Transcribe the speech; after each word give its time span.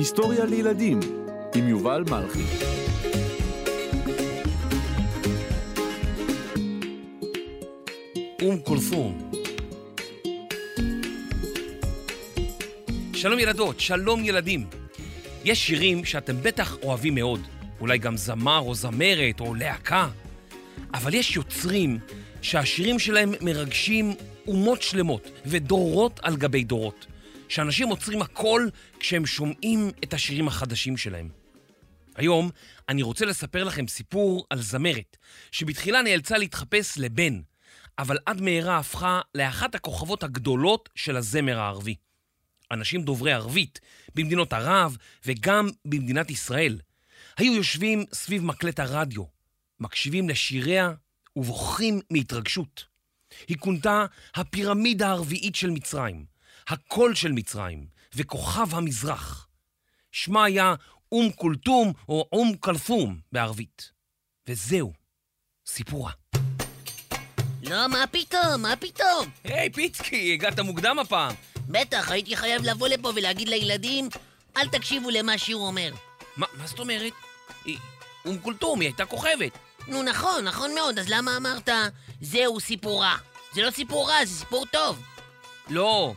היסטוריה 0.00 0.44
לילדים 0.44 1.00
עם 1.54 1.68
יובל 1.68 2.04
מלכי. 2.10 2.42
אום 8.42 8.58
כולתום. 8.64 9.30
שלום 13.14 13.38
ילדות, 13.38 13.80
שלום 13.80 14.24
ילדים. 14.24 14.66
יש 15.44 15.66
שירים 15.66 16.04
שאתם 16.04 16.36
בטח 16.42 16.76
אוהבים 16.82 17.14
מאוד, 17.14 17.40
אולי 17.80 17.98
גם 17.98 18.16
זמר 18.16 18.58
או 18.58 18.74
זמרת 18.74 19.40
או 19.40 19.54
להקה, 19.54 20.08
אבל 20.94 21.14
יש 21.14 21.36
יוצרים 21.36 21.98
שהשירים 22.42 22.98
שלהם 22.98 23.32
מרגשים 23.40 24.14
אומות 24.46 24.82
שלמות 24.82 25.30
ודורות 25.46 26.20
על 26.22 26.36
גבי 26.36 26.64
דורות, 26.64 27.06
שאנשים 27.50 27.88
עוצרים 27.88 28.22
הכל 28.22 28.68
כשהם 29.00 29.26
שומעים 29.26 29.90
את 30.04 30.14
השירים 30.14 30.48
החדשים 30.48 30.96
שלהם. 30.96 31.28
היום 32.16 32.50
אני 32.88 33.02
רוצה 33.02 33.24
לספר 33.24 33.64
לכם 33.64 33.88
סיפור 33.88 34.46
על 34.50 34.62
זמרת, 34.62 35.16
שבתחילה 35.52 36.02
נאלצה 36.02 36.38
להתחפש 36.38 36.98
לבן, 36.98 37.40
אבל 37.98 38.18
עד 38.26 38.40
מהרה 38.40 38.78
הפכה 38.78 39.20
לאחת 39.34 39.74
הכוכבות 39.74 40.22
הגדולות 40.22 40.88
של 40.94 41.16
הזמר 41.16 41.58
הערבי. 41.58 41.94
אנשים 42.70 43.02
דוברי 43.02 43.32
ערבית 43.32 43.80
במדינות 44.14 44.52
ערב 44.52 44.96
וגם 45.26 45.68
במדינת 45.84 46.30
ישראל 46.30 46.78
היו 47.36 47.54
יושבים 47.54 48.04
סביב 48.12 48.44
מקלט 48.44 48.80
הרדיו, 48.80 49.24
מקשיבים 49.80 50.28
לשיריה 50.28 50.92
ובוכים 51.36 52.00
מהתרגשות. 52.10 52.84
היא 53.48 53.56
כונתה 53.56 54.04
הפירמידה 54.34 55.10
הרביעית 55.10 55.54
של 55.54 55.70
מצרים, 55.70 56.24
הקול 56.70 57.14
של 57.14 57.32
מצרים 57.32 57.86
וכוכב 58.14 58.74
המזרח. 58.74 59.48
שמה 60.12 60.44
היה 60.44 60.74
אום 61.12 61.30
כולתום 61.32 61.92
או 62.08 62.28
אום 62.32 62.56
כלתום 62.56 63.20
בערבית. 63.32 63.90
וזהו, 64.48 64.92
סיפורה. 65.66 66.12
לא, 67.62 67.88
מה 67.88 68.04
פתאום, 68.10 68.62
מה 68.62 68.76
פתאום? 68.76 69.30
היי, 69.44 69.70
פיצקי, 69.70 70.32
הגעת 70.32 70.60
מוקדם 70.60 70.98
הפעם. 70.98 71.34
בטח, 71.68 72.10
הייתי 72.10 72.36
חייב 72.36 72.62
לבוא 72.62 72.88
לפה 72.88 73.12
ולהגיד 73.14 73.48
לילדים, 73.48 74.08
אל 74.56 74.68
תקשיבו 74.68 75.10
למה 75.10 75.38
שהוא 75.38 75.66
אומר. 75.66 75.92
מה, 76.36 76.46
מה 76.58 76.66
זאת 76.66 76.78
אומרת? 76.78 77.12
היא, 77.64 77.78
אום 78.24 78.38
כולתום, 78.38 78.80
היא 78.80 78.88
הייתה 78.88 79.06
כוכבת. 79.06 79.58
נו 79.88 80.02
נכון, 80.02 80.44
נכון 80.44 80.74
מאוד, 80.74 80.98
אז 80.98 81.08
למה 81.08 81.36
אמרת, 81.36 81.68
זהו 82.20 82.60
סיפורה? 82.60 83.16
זה 83.54 83.62
לא 83.62 83.70
סיפור 83.70 84.10
רע, 84.10 84.24
זה 84.24 84.34
סיפור 84.34 84.66
טוב. 84.66 85.02
לא, 85.68 86.14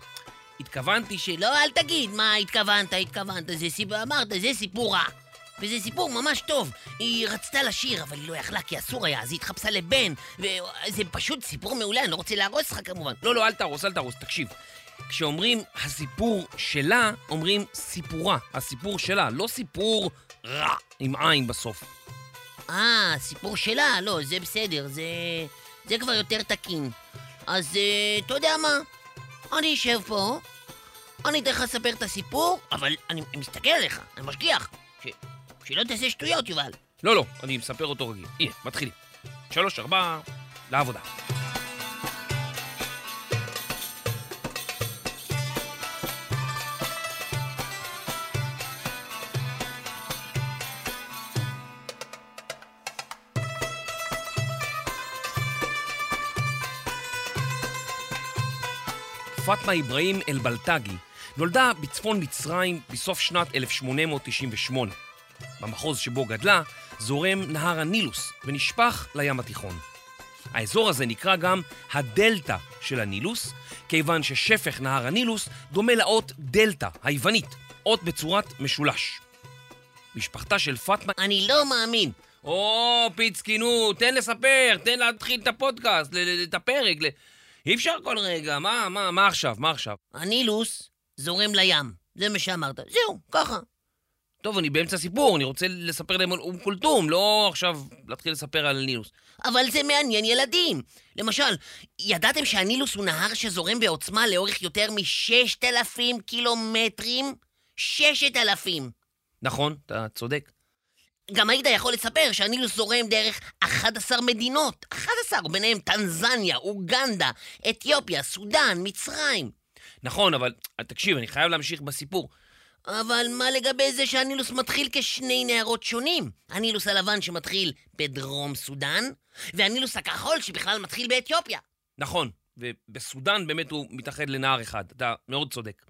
התכוונתי 0.63 1.17
ש... 1.17 1.29
לא, 1.29 1.63
אל 1.63 1.71
תגיד 1.71 2.09
מה 2.09 2.35
התכוונת, 2.35 2.93
התכוונת, 2.93 3.43
זה 3.47 3.69
סיפור, 3.69 4.03
אמרת, 4.03 4.27
זה 4.29 4.47
סיפור 4.53 4.93
רע. 4.93 5.03
וזה 5.59 5.79
סיפור 5.79 6.09
ממש 6.09 6.41
טוב. 6.47 6.71
היא 6.99 7.27
רצתה 7.27 7.63
לשיר, 7.63 8.03
אבל 8.03 8.17
היא 8.17 8.27
לא 8.27 8.35
יכלה 8.35 8.61
כי 8.61 8.79
אסור 8.79 9.05
היה, 9.05 9.21
אז 9.21 9.31
היא 9.31 9.37
התחפשה 9.37 9.69
לבן, 9.69 10.13
וזה 10.39 11.03
פשוט 11.11 11.43
סיפור 11.43 11.75
מעולה, 11.75 12.01
אני 12.01 12.11
לא 12.11 12.15
רוצה 12.15 12.35
להרוס 12.35 12.71
לך 12.71 12.79
כמובן. 12.85 13.13
לא, 13.23 13.35
לא, 13.35 13.47
אל 13.47 13.51
תהרוס, 13.51 13.85
אל 13.85 13.93
תהרוס, 13.93 14.15
תקשיב. 14.15 14.47
כשאומרים 15.09 15.63
הסיפור 15.83 16.47
שלה, 16.57 17.11
אומרים 17.29 17.65
סיפורה, 17.73 18.37
הסיפור 18.53 18.99
שלה, 18.99 19.29
לא 19.29 19.47
סיפור 19.47 20.11
רע, 20.45 20.75
עם 20.99 21.15
עין 21.15 21.47
בסוף. 21.47 21.83
אה, 22.69 23.15
סיפור 23.19 23.57
שלה? 23.57 24.01
לא, 24.01 24.19
זה 24.23 24.39
בסדר, 24.39 24.87
זה... 24.87 25.03
זה 25.85 25.97
כבר 25.97 26.13
יותר 26.13 26.41
תקין. 26.41 26.89
אז 27.47 27.75
אה, 27.75 28.25
אתה 28.25 28.33
יודע 28.33 28.57
מה? 28.61 28.79
אני 29.57 29.73
אשב 29.73 29.99
פה, 30.07 30.39
אני 31.25 31.39
אתן 31.39 31.51
לך 31.51 31.61
לספר 31.61 31.89
את 31.89 32.01
הסיפור, 32.01 32.59
אבל 32.71 32.95
אני 33.09 33.21
מסתכל 33.35 33.69
עליך, 33.69 34.01
אני 34.17 34.27
משגיח. 34.27 34.69
ש... 35.03 35.07
שלא 35.63 35.83
תעשה 35.83 36.09
שטויות, 36.09 36.49
יובל. 36.49 36.71
לא, 37.03 37.15
לא, 37.15 37.25
אני 37.43 37.57
מספר 37.57 37.85
אותו 37.85 38.09
רגיל. 38.09 38.25
הנה, 38.39 38.51
מתחילים. 38.65 38.93
שלוש, 39.51 39.79
ארבע, 39.79 40.19
לעבודה. 40.71 40.99
פאטמה 59.45 59.73
אברהים 59.79 60.19
אל-בלטגי 60.29 60.95
נולדה 61.37 61.71
בצפון 61.81 62.19
מצרים 62.23 62.79
בסוף 62.89 63.19
שנת 63.19 63.55
1898. 63.55 64.91
במחוז 65.61 65.97
שבו 65.97 66.25
גדלה 66.25 66.61
זורם 66.99 67.51
נהר 67.51 67.79
הנילוס 67.79 68.31
ונשפך 68.45 69.07
לים 69.15 69.39
התיכון. 69.39 69.79
האזור 70.51 70.89
הזה 70.89 71.05
נקרא 71.05 71.35
גם 71.35 71.61
הדלתא 71.93 72.57
של 72.81 72.99
הנילוס, 72.99 73.53
כיוון 73.89 74.23
ששפך 74.23 74.81
נהר 74.81 75.07
הנילוס 75.07 75.49
דומה 75.71 75.95
לאות 75.95 76.31
דלתא 76.39 76.87
היוונית, 77.03 77.55
אות 77.85 78.03
בצורת 78.03 78.59
משולש. 78.59 79.19
משפחתה 80.15 80.59
של 80.59 80.77
פאטמה... 80.77 81.13
אני 81.17 81.45
לא 81.47 81.65
מאמין. 81.69 82.11
או, 82.43 83.09
פיצקי, 83.15 83.57
נו, 83.57 83.93
תן 83.93 84.15
לספר, 84.15 84.77
תן 84.83 84.99
להתחיל 84.99 85.41
את 85.41 85.47
הפודקאסט, 85.47 86.13
את 86.43 86.53
הפרק. 86.53 86.97
אי 87.65 87.75
אפשר 87.75 87.95
כל 88.03 88.17
רגע, 88.17 88.59
מה, 88.59 88.89
מה, 88.89 89.11
מה 89.11 89.27
עכשיו, 89.27 89.55
מה 89.59 89.71
עכשיו? 89.71 89.95
הנילוס 90.13 90.92
זורם 91.23 91.55
לים, 91.55 91.93
זה 92.15 92.29
מה 92.29 92.39
שאמרת. 92.39 92.79
זהו, 92.89 93.19
ככה. 93.31 93.59
טוב, 94.43 94.57
אני 94.57 94.69
באמצע 94.69 94.97
סיפור, 94.97 95.35
אני 95.35 95.43
רוצה 95.43 95.65
לספר 95.69 96.17
להם 96.17 96.33
על 96.33 96.39
אום 96.39 96.59
כולתום, 96.59 97.09
לא 97.09 97.47
עכשיו 97.49 97.79
להתחיל 98.07 98.31
לספר 98.31 98.65
על 98.67 98.85
נילוס. 98.85 99.11
אבל 99.45 99.71
זה 99.71 99.83
מעניין 99.83 100.25
ילדים. 100.25 100.81
למשל, 101.15 101.55
ידעתם 101.99 102.45
שהנילוס 102.45 102.95
הוא 102.95 103.05
נהר 103.05 103.33
שזורם 103.33 103.79
בעוצמה 103.79 104.27
לאורך 104.27 104.61
יותר 104.61 104.91
מ-6,000 104.91 106.21
קילומטרים? 106.25 107.35
6,000. 107.75 108.91
נכון, 109.41 109.75
אתה 109.85 110.07
צודק. 110.15 110.51
גם 111.33 111.49
היית 111.49 111.65
יכול 111.65 111.93
לספר 111.93 112.29
שהנילוס 112.31 112.75
זורם 112.75 113.07
דרך 113.09 113.39
11 113.59 114.21
מדינות. 114.21 114.85
11, 114.89 115.39
ביניהם 115.51 115.79
טנזניה, 115.79 116.57
אוגנדה, 116.57 117.31
אתיופיה, 117.69 118.23
סודאן, 118.23 118.77
מצרים. 118.83 119.62
נכון, 120.03 120.33
אבל 120.33 120.53
תקשיב, 120.87 121.17
אני 121.17 121.27
חייב 121.27 121.51
להמשיך 121.51 121.81
בסיפור. 121.81 122.29
אבל 122.87 123.25
מה 123.37 123.51
לגבי 123.51 123.91
זה 123.91 124.05
שהנילוס 124.05 124.51
מתחיל 124.51 124.89
כשני 124.91 125.45
נהרות 125.45 125.83
שונים? 125.83 126.31
הנילוס 126.49 126.87
הלבן 126.87 127.21
שמתחיל 127.21 127.73
בדרום 127.95 128.55
סודאן, 128.55 129.03
והנילוס 129.53 129.97
הכחול 129.97 130.41
שבכלל 130.41 130.79
מתחיל 130.79 131.07
באתיופיה. 131.07 131.59
נכון, 131.97 132.31
ובסודאן 132.57 133.47
באמת 133.47 133.71
הוא 133.71 133.87
מתאחד 133.89 134.29
לנהר 134.29 134.61
אחד, 134.61 134.83
אתה 134.91 135.13
מאוד 135.29 135.53
צודק. 135.53 135.85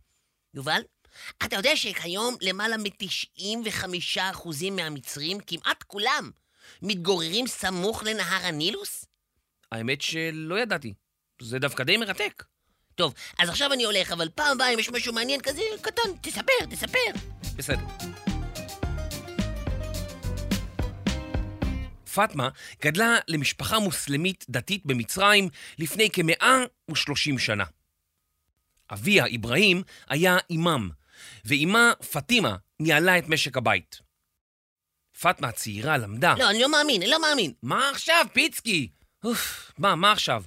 יובל, 0.53 0.81
אתה 1.43 1.55
יודע 1.55 1.75
שכיום 1.75 2.35
למעלה 2.41 2.77
מ-95% 2.77 4.71
מהמצרים, 4.71 5.39
כמעט 5.39 5.83
כולם, 5.83 6.31
מתגוררים 6.81 7.47
סמוך 7.47 8.03
לנהר 8.03 8.45
הנילוס? 8.45 9.05
האמת 9.71 10.01
שלא 10.01 10.59
ידעתי. 10.59 10.93
זה 11.41 11.59
דווקא 11.59 11.83
די 11.83 11.97
מרתק. 11.97 12.43
טוב, 12.95 13.13
אז 13.39 13.49
עכשיו 13.49 13.73
אני 13.73 13.83
הולך, 13.83 14.11
אבל 14.11 14.29
פעם 14.35 14.51
הבאה 14.55 14.73
אם 14.73 14.79
יש 14.79 14.89
משהו 14.89 15.13
מעניין 15.13 15.41
כזה, 15.41 15.61
קטן, 15.81 16.09
תספר, 16.21 16.65
תספר. 16.69 17.11
בסדר. 17.55 17.85
פאטמה 22.13 22.49
גדלה 22.81 23.17
למשפחה 23.27 23.79
מוסלמית 23.79 24.45
דתית 24.49 24.85
במצרים 24.85 25.49
לפני 25.79 26.09
כמאה 26.09 26.63
ושלושים 26.91 27.39
שנה. 27.39 27.63
אביה, 28.91 29.25
אברהים, 29.35 29.83
היה 30.09 30.37
אימאם, 30.49 30.89
ואימה, 31.45 31.93
פטימה, 32.11 32.55
ניהלה 32.79 33.17
את 33.17 33.29
משק 33.29 33.57
הבית. 33.57 33.99
פאטמה 35.22 35.47
הצעירה 35.47 35.97
למדה... 35.97 36.35
לא, 36.37 36.49
אני 36.49 36.61
לא 36.61 36.72
מאמין, 36.72 37.01
אני 37.01 37.11
לא 37.11 37.22
מאמין. 37.22 37.53
מה 37.63 37.89
עכשיו, 37.89 38.25
פיצקי? 38.34 38.89
אוף, 39.23 39.72
מה, 39.78 39.96
מה 39.96 40.11
עכשיו? 40.11 40.43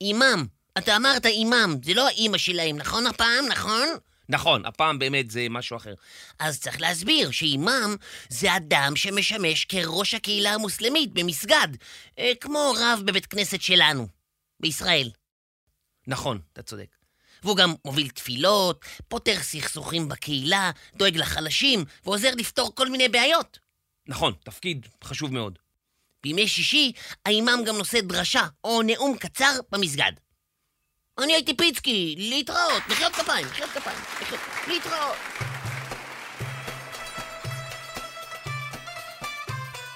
אימאם, 0.00 0.46
אתה 0.78 0.96
אמרת 0.96 1.26
אימאם, 1.26 1.82
זה 1.84 1.94
לא 1.94 2.06
האימא 2.06 2.38
שלהם, 2.38 2.76
נכון 2.76 3.06
הפעם, 3.06 3.46
נכון? 3.50 3.88
נכון, 4.28 4.66
הפעם 4.66 4.98
באמת 4.98 5.30
זה 5.30 5.46
משהו 5.50 5.76
אחר. 5.76 5.94
אז 6.38 6.60
צריך 6.60 6.80
להסביר 6.80 7.30
שאימאם 7.30 7.96
זה 8.28 8.56
אדם 8.56 8.96
שמשמש 8.96 9.64
כראש 9.64 10.14
הקהילה 10.14 10.54
המוסלמית 10.54 11.12
במסגד, 11.12 11.68
אה, 12.18 12.32
כמו 12.40 12.74
רב 12.78 13.02
בבית 13.04 13.26
כנסת 13.26 13.62
שלנו, 13.62 14.08
בישראל. 14.60 15.10
נכון, 16.06 16.38
אתה 16.52 16.62
צודק. 16.62 16.96
והוא 17.42 17.56
גם 17.56 17.74
מוביל 17.84 18.08
תפילות, 18.08 18.84
פותר 19.08 19.42
סכסוכים 19.42 20.08
בקהילה, 20.08 20.70
דואג 20.94 21.16
לחלשים, 21.16 21.84
ועוזר 22.04 22.30
לפתור 22.34 22.74
כל 22.74 22.88
מיני 22.88 23.08
בעיות. 23.08 23.58
נכון, 24.08 24.32
תפקיד 24.44 24.86
חשוב 25.04 25.32
מאוד. 25.32 25.58
בימי 26.22 26.48
שישי, 26.48 26.92
האימאם 27.26 27.64
גם 27.64 27.76
נושא 27.76 28.00
דרשה 28.00 28.46
או 28.64 28.82
נאום 28.82 29.16
קצר 29.18 29.52
במסגד. 29.72 30.12
אני 31.22 31.32
הייתי 31.32 31.56
פיצקי, 31.56 32.14
להתראות, 32.18 32.82
מחיאות 32.88 33.12
כפיים, 33.12 33.46
מחיאות 33.46 33.70
כפיים, 33.70 33.98
להתראות. 34.68 35.16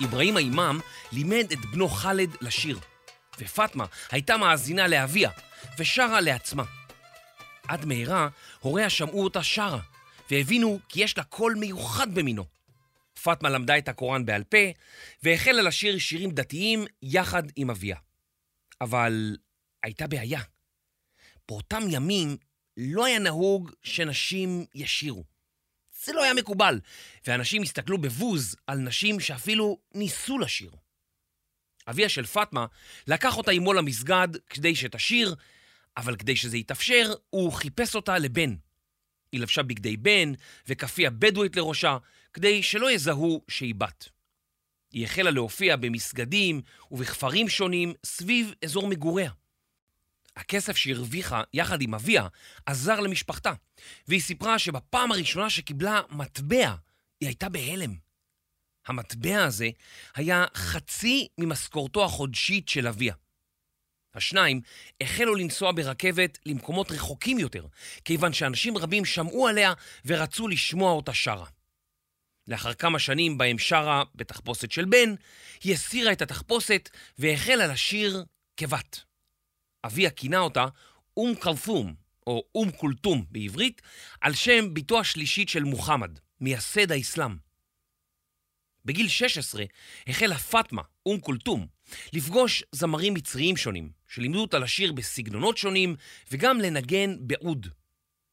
אברהים 0.05 0.37
האימאם 0.37 0.79
לימד 1.13 1.53
את 1.53 1.59
בנו 1.73 1.89
ח'אלד 1.89 2.37
לשיר, 2.41 2.79
ופטמה 3.39 3.85
הייתה 4.11 4.37
מאזינה 4.37 4.89
לאביה 4.89 5.31
ושרה 5.79 6.21
לעצמה. 6.21 6.65
עד 7.69 7.85
מהרה 7.85 8.29
הוריה 8.61 8.91
שמעו 8.91 9.25
אותה 9.25 9.43
שרה, 9.43 9.81
והבינו 10.31 10.79
כי 10.89 11.03
יש 11.03 11.19
לה 11.19 11.25
קול 11.25 11.55
מיוחד 11.55 12.15
במינו. 12.15 12.45
פטמה 13.23 13.49
למדה 13.49 13.79
את 13.79 13.89
הקוראן 13.89 14.27
בעל 14.27 14.45
פה, 14.45 14.59
והחלה 15.23 15.63
לשיר 15.63 15.99
שירים 15.99 16.31
דתיים 16.31 16.85
יחד 17.03 17.43
עם 17.57 17.71
אביה. 17.71 17.97
אבל 18.81 19.37
הייתה 19.83 20.07
בעיה. 20.07 20.41
באותם 21.51 21.83
ימים 21.91 22.37
לא 22.77 23.05
היה 23.05 23.19
נהוג 23.19 23.71
שנשים 23.83 24.65
ישירו. 24.75 25.25
זה 26.05 26.13
לא 26.13 26.23
היה 26.25 26.35
מקובל, 26.35 26.81
ואנשים 27.27 27.63
הסתכלו 27.63 27.99
בבוז 27.99 28.57
על 28.67 28.79
נשים 28.79 29.21
שאפילו 29.21 29.79
ניסו 29.95 30.39
לשיר. 30.39 30.71
אביה 31.89 32.09
של 32.09 32.27
פאטמה 32.27 32.67
לקח 33.07 33.37
אותה 33.37 33.51
עמו 33.51 33.73
למסגד 33.73 34.29
כדי 34.51 34.77
שתשיר, 34.77 35.35
אבל 35.97 36.17
כדי 36.17 36.37
שזה 36.37 36.57
יתאפשר, 36.57 37.15
הוא 37.31 37.53
חיפש 37.53 37.95
אותה 37.95 38.19
לבן. 38.19 38.55
היא 39.33 39.41
לבשה 39.41 39.63
בגדי 39.63 39.97
בן 39.97 40.33
וכאפיה 40.67 41.11
בדואית 41.11 41.57
לראשה, 41.57 41.97
כדי 42.33 42.63
שלא 42.63 42.91
יזהו 42.91 43.45
שהיא 43.49 43.75
בת. 43.75 44.09
היא 44.93 45.05
החלה 45.05 45.31
להופיע 45.31 45.77
במסגדים 45.77 46.63
ובכפרים 46.91 47.49
שונים 47.49 47.95
סביב 48.07 48.55
אזור 48.65 48.87
מגוריה. 48.87 49.40
הכסף 50.37 50.77
שהרוויחה 50.77 51.43
יחד 51.55 51.83
עם 51.83 51.95
אביה 51.95 52.27
עזר 52.67 53.01
למשפחתה, 53.01 53.53
והיא 54.09 54.21
סיפרה 54.21 54.59
שבפעם 54.59 55.13
הראשונה 55.13 55.51
שקיבלה 55.51 56.01
מטבע, 56.11 56.75
היא 57.21 57.29
הייתה 57.29 57.49
בהלם. 57.49 57.95
המטבע 58.87 59.45
הזה 59.45 59.69
היה 60.15 60.45
חצי 60.55 61.29
ממשכורתו 61.39 62.05
החודשית 62.05 62.69
של 62.69 62.87
אביה. 62.87 63.15
השניים 64.15 64.61
החלו 65.01 65.35
לנסוע 65.35 65.73
ברכבת 65.73 66.39
למקומות 66.47 66.91
רחוקים 66.91 67.39
יותר, 67.39 67.67
כיוון 68.05 68.33
שאנשים 68.33 68.79
רבים 68.79 69.05
שמעו 69.05 69.49
עליה 69.49 69.73
ורצו 70.05 70.49
לשמוע 70.49 70.93
אותה 70.93 71.15
שרה. 71.15 71.47
לאחר 72.47 72.75
כמה 72.75 72.99
שנים 72.99 73.39
בהם 73.39 73.59
שרה 73.59 74.03
בתחפושת 74.15 74.73
של 74.73 74.85
בן, 74.85 75.15
היא 75.65 75.75
הסירה 75.75 76.13
את 76.13 76.23
התחפושת 76.23 76.91
והחלה 77.19 77.67
לשיר 77.67 78.25
כבת. 78.57 79.10
אביה 79.85 80.11
כינה 80.11 80.39
אותה 80.39 80.67
אום 81.17 81.35
כלתום, 81.35 81.95
או 82.27 82.45
אום 82.55 82.71
כולתום 82.71 83.25
בעברית, 83.31 83.83
על 84.21 84.35
שם 84.35 84.75
בתו 84.75 85.01
השלישית 85.01 85.49
של 85.49 85.65
מוחמד, 85.65 86.19
מייסד 86.41 86.93
האסלאם. 86.93 87.37
בגיל 88.85 89.09
16 89.09 89.65
החלה 90.07 90.39
פאטמה, 90.39 90.83
אום 91.07 91.21
כולתום, 91.21 91.67
לפגוש 92.13 92.65
זמרים 92.73 93.15
מצריים 93.15 93.57
שונים, 93.57 93.91
שלימדו 94.09 94.41
אותה 94.41 94.59
לשיר 94.59 94.93
בסגנונות 94.93 95.57
שונים 95.57 95.97
וגם 96.31 96.61
לנגן 96.61 97.17
בעוד. 97.21 97.69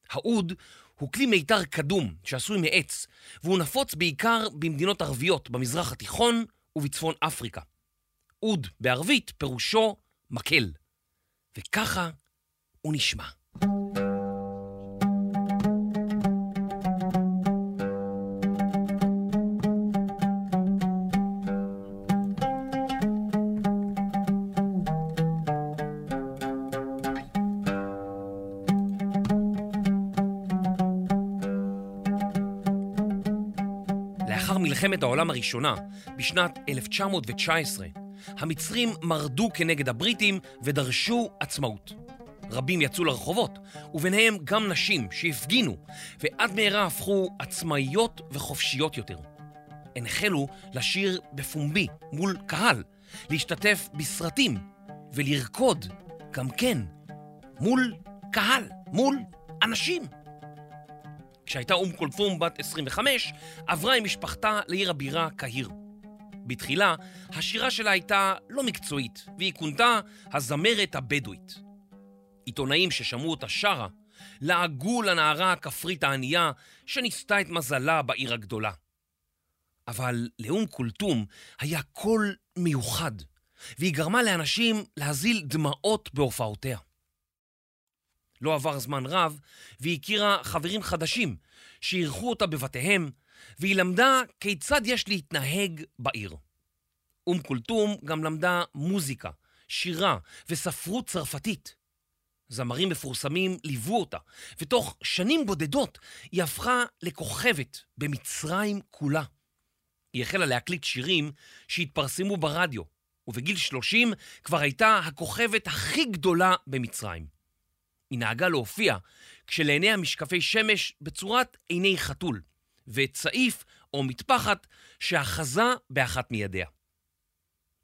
העוד 0.10 0.54
הוא 1.00 1.12
כלי 1.12 1.26
מיתר 1.26 1.64
קדום 1.64 2.16
שעשוי 2.24 2.62
מעץ, 2.62 3.08
והוא 3.44 3.60
נפוץ 3.60 3.96
בעיקר 3.96 4.48
במדינות 4.54 5.02
ערביות 5.02 5.50
במזרח 5.50 5.92
התיכון 5.92 6.46
ובצפון 6.76 7.14
אפריקה. 7.20 7.62
עוד 8.40 8.68
בערבית 8.80 9.32
פירושו 9.38 9.96
מקל. 10.32 10.72
וככה 11.58 12.10
הוא 12.82 12.94
נשמע. 12.94 13.24
לאחר 34.30 34.58
מלחמת 34.58 35.04
העולם 35.04 35.30
הראשונה, 35.30 35.76
בשנת 36.18 36.60
1919, 36.70 38.07
המצרים 38.28 38.90
מרדו 39.02 39.50
כנגד 39.54 39.90
הבריטים 39.90 40.40
ודרשו 40.64 41.30
עצמאות. 41.40 41.94
רבים 42.52 42.82
יצאו 42.82 43.04
לרחובות, 43.04 43.60
וביניהם 43.94 44.38
גם 44.44 44.68
נשים 44.68 45.08
שהפגינו, 45.12 45.78
ועד 46.20 46.56
מהרה 46.56 46.86
הפכו 46.86 47.30
עצמאיות 47.40 48.22
וחופשיות 48.32 48.98
יותר. 48.98 49.18
הן 49.96 50.06
החלו 50.06 50.48
לשיר 50.74 51.22
בפומבי 51.34 51.88
מול 52.12 52.38
קהל, 52.46 52.84
להשתתף 53.30 53.90
בסרטים 53.94 54.58
ולרקוד, 55.14 55.86
גם 56.32 56.50
כן, 56.50 56.78
מול 57.60 57.94
קהל, 58.32 58.64
מול 58.88 59.20
אנשים. 59.64 60.04
כשהייתה 61.46 61.74
אום 61.74 61.92
כולתום 61.92 62.40
בת 62.40 62.60
25, 62.60 63.34
עברה 63.68 63.96
עם 63.96 64.04
משפחתה 64.04 64.60
לעיר 64.68 64.90
הבירה 64.90 65.30
קהיר. 65.36 65.70
בתחילה, 66.48 66.96
השירה 67.30 67.72
שלה 67.72 67.92
הייתה 67.92 68.36
לא 68.50 68.64
מקצועית, 68.64 69.26
והיא 69.38 69.54
כונתה 69.54 70.00
הזמרת 70.34 70.96
הבדואית. 70.96 71.60
עיתונאים 72.46 72.92
ששמעו 72.92 73.32
אותה 73.32 73.50
שרה, 73.50 73.88
לעגו 74.42 75.02
לנערה 75.02 75.52
הכפרית 75.52 76.04
הענייה 76.04 76.52
שניסתה 76.86 77.42
את 77.42 77.50
מזלה 77.50 78.02
בעיר 78.02 78.34
הגדולה. 78.34 78.72
אבל 79.88 80.30
לאום 80.40 80.68
כולתום 80.68 81.26
היה 81.60 81.82
קול 81.82 82.36
מיוחד, 82.58 83.12
והיא 83.80 83.94
גרמה 83.94 84.24
לאנשים 84.24 84.84
להזיל 84.98 85.42
דמעות 85.46 86.10
בהופעותיה. 86.14 86.78
לא 88.42 88.56
עבר 88.56 88.80
זמן 88.80 89.06
רב, 89.06 89.40
והיא 89.80 89.98
הכירה 90.00 90.44
חברים 90.44 90.84
חדשים 90.84 91.36
שאירחו 91.82 92.30
אותה 92.30 92.46
בבתיהם, 92.46 93.10
והיא 93.60 93.76
למדה 93.76 94.22
כיצד 94.40 94.82
יש 94.86 95.08
להתנהג 95.08 95.84
בעיר. 96.00 96.36
אום 97.28 97.42
כולתום 97.42 97.98
גם 98.06 98.24
למדה 98.24 98.64
מוזיקה, 98.76 99.30
שירה 99.68 100.18
וספרות 100.50 101.08
צרפתית. 101.08 101.76
זמרים 102.50 102.90
מפורסמים 102.90 103.58
ליוו 103.64 104.00
אותה, 104.00 104.18
ותוך 104.62 104.98
שנים 105.04 105.46
בודדות 105.46 106.00
היא 106.32 106.44
הפכה 106.44 106.84
לכוכבת 107.02 107.80
במצרים 107.98 108.82
כולה. 108.92 109.24
היא 110.14 110.24
החלה 110.24 110.46
להקליט 110.46 110.84
שירים 110.84 111.32
שהתפרסמו 111.68 112.38
ברדיו, 112.38 112.84
ובגיל 113.28 113.56
30 113.56 114.14
כבר 114.44 114.58
הייתה 114.58 114.98
הכוכבת 114.98 115.68
הכי 115.68 116.06
גדולה 116.06 116.56
במצרים. 116.68 117.28
היא 118.10 118.20
נהגה 118.20 118.50
להופיע 118.50 118.98
כשלעיניה 119.48 119.98
משקפי 119.98 120.42
שמש 120.42 120.94
בצורת 121.02 121.58
עיני 121.68 121.98
חתול, 121.98 122.42
וצעיף 122.88 123.64
או 123.94 124.04
מטפחת 124.04 124.68
שאחזה 125.00 125.62
באחת 125.90 126.32
מידיה. 126.32 126.68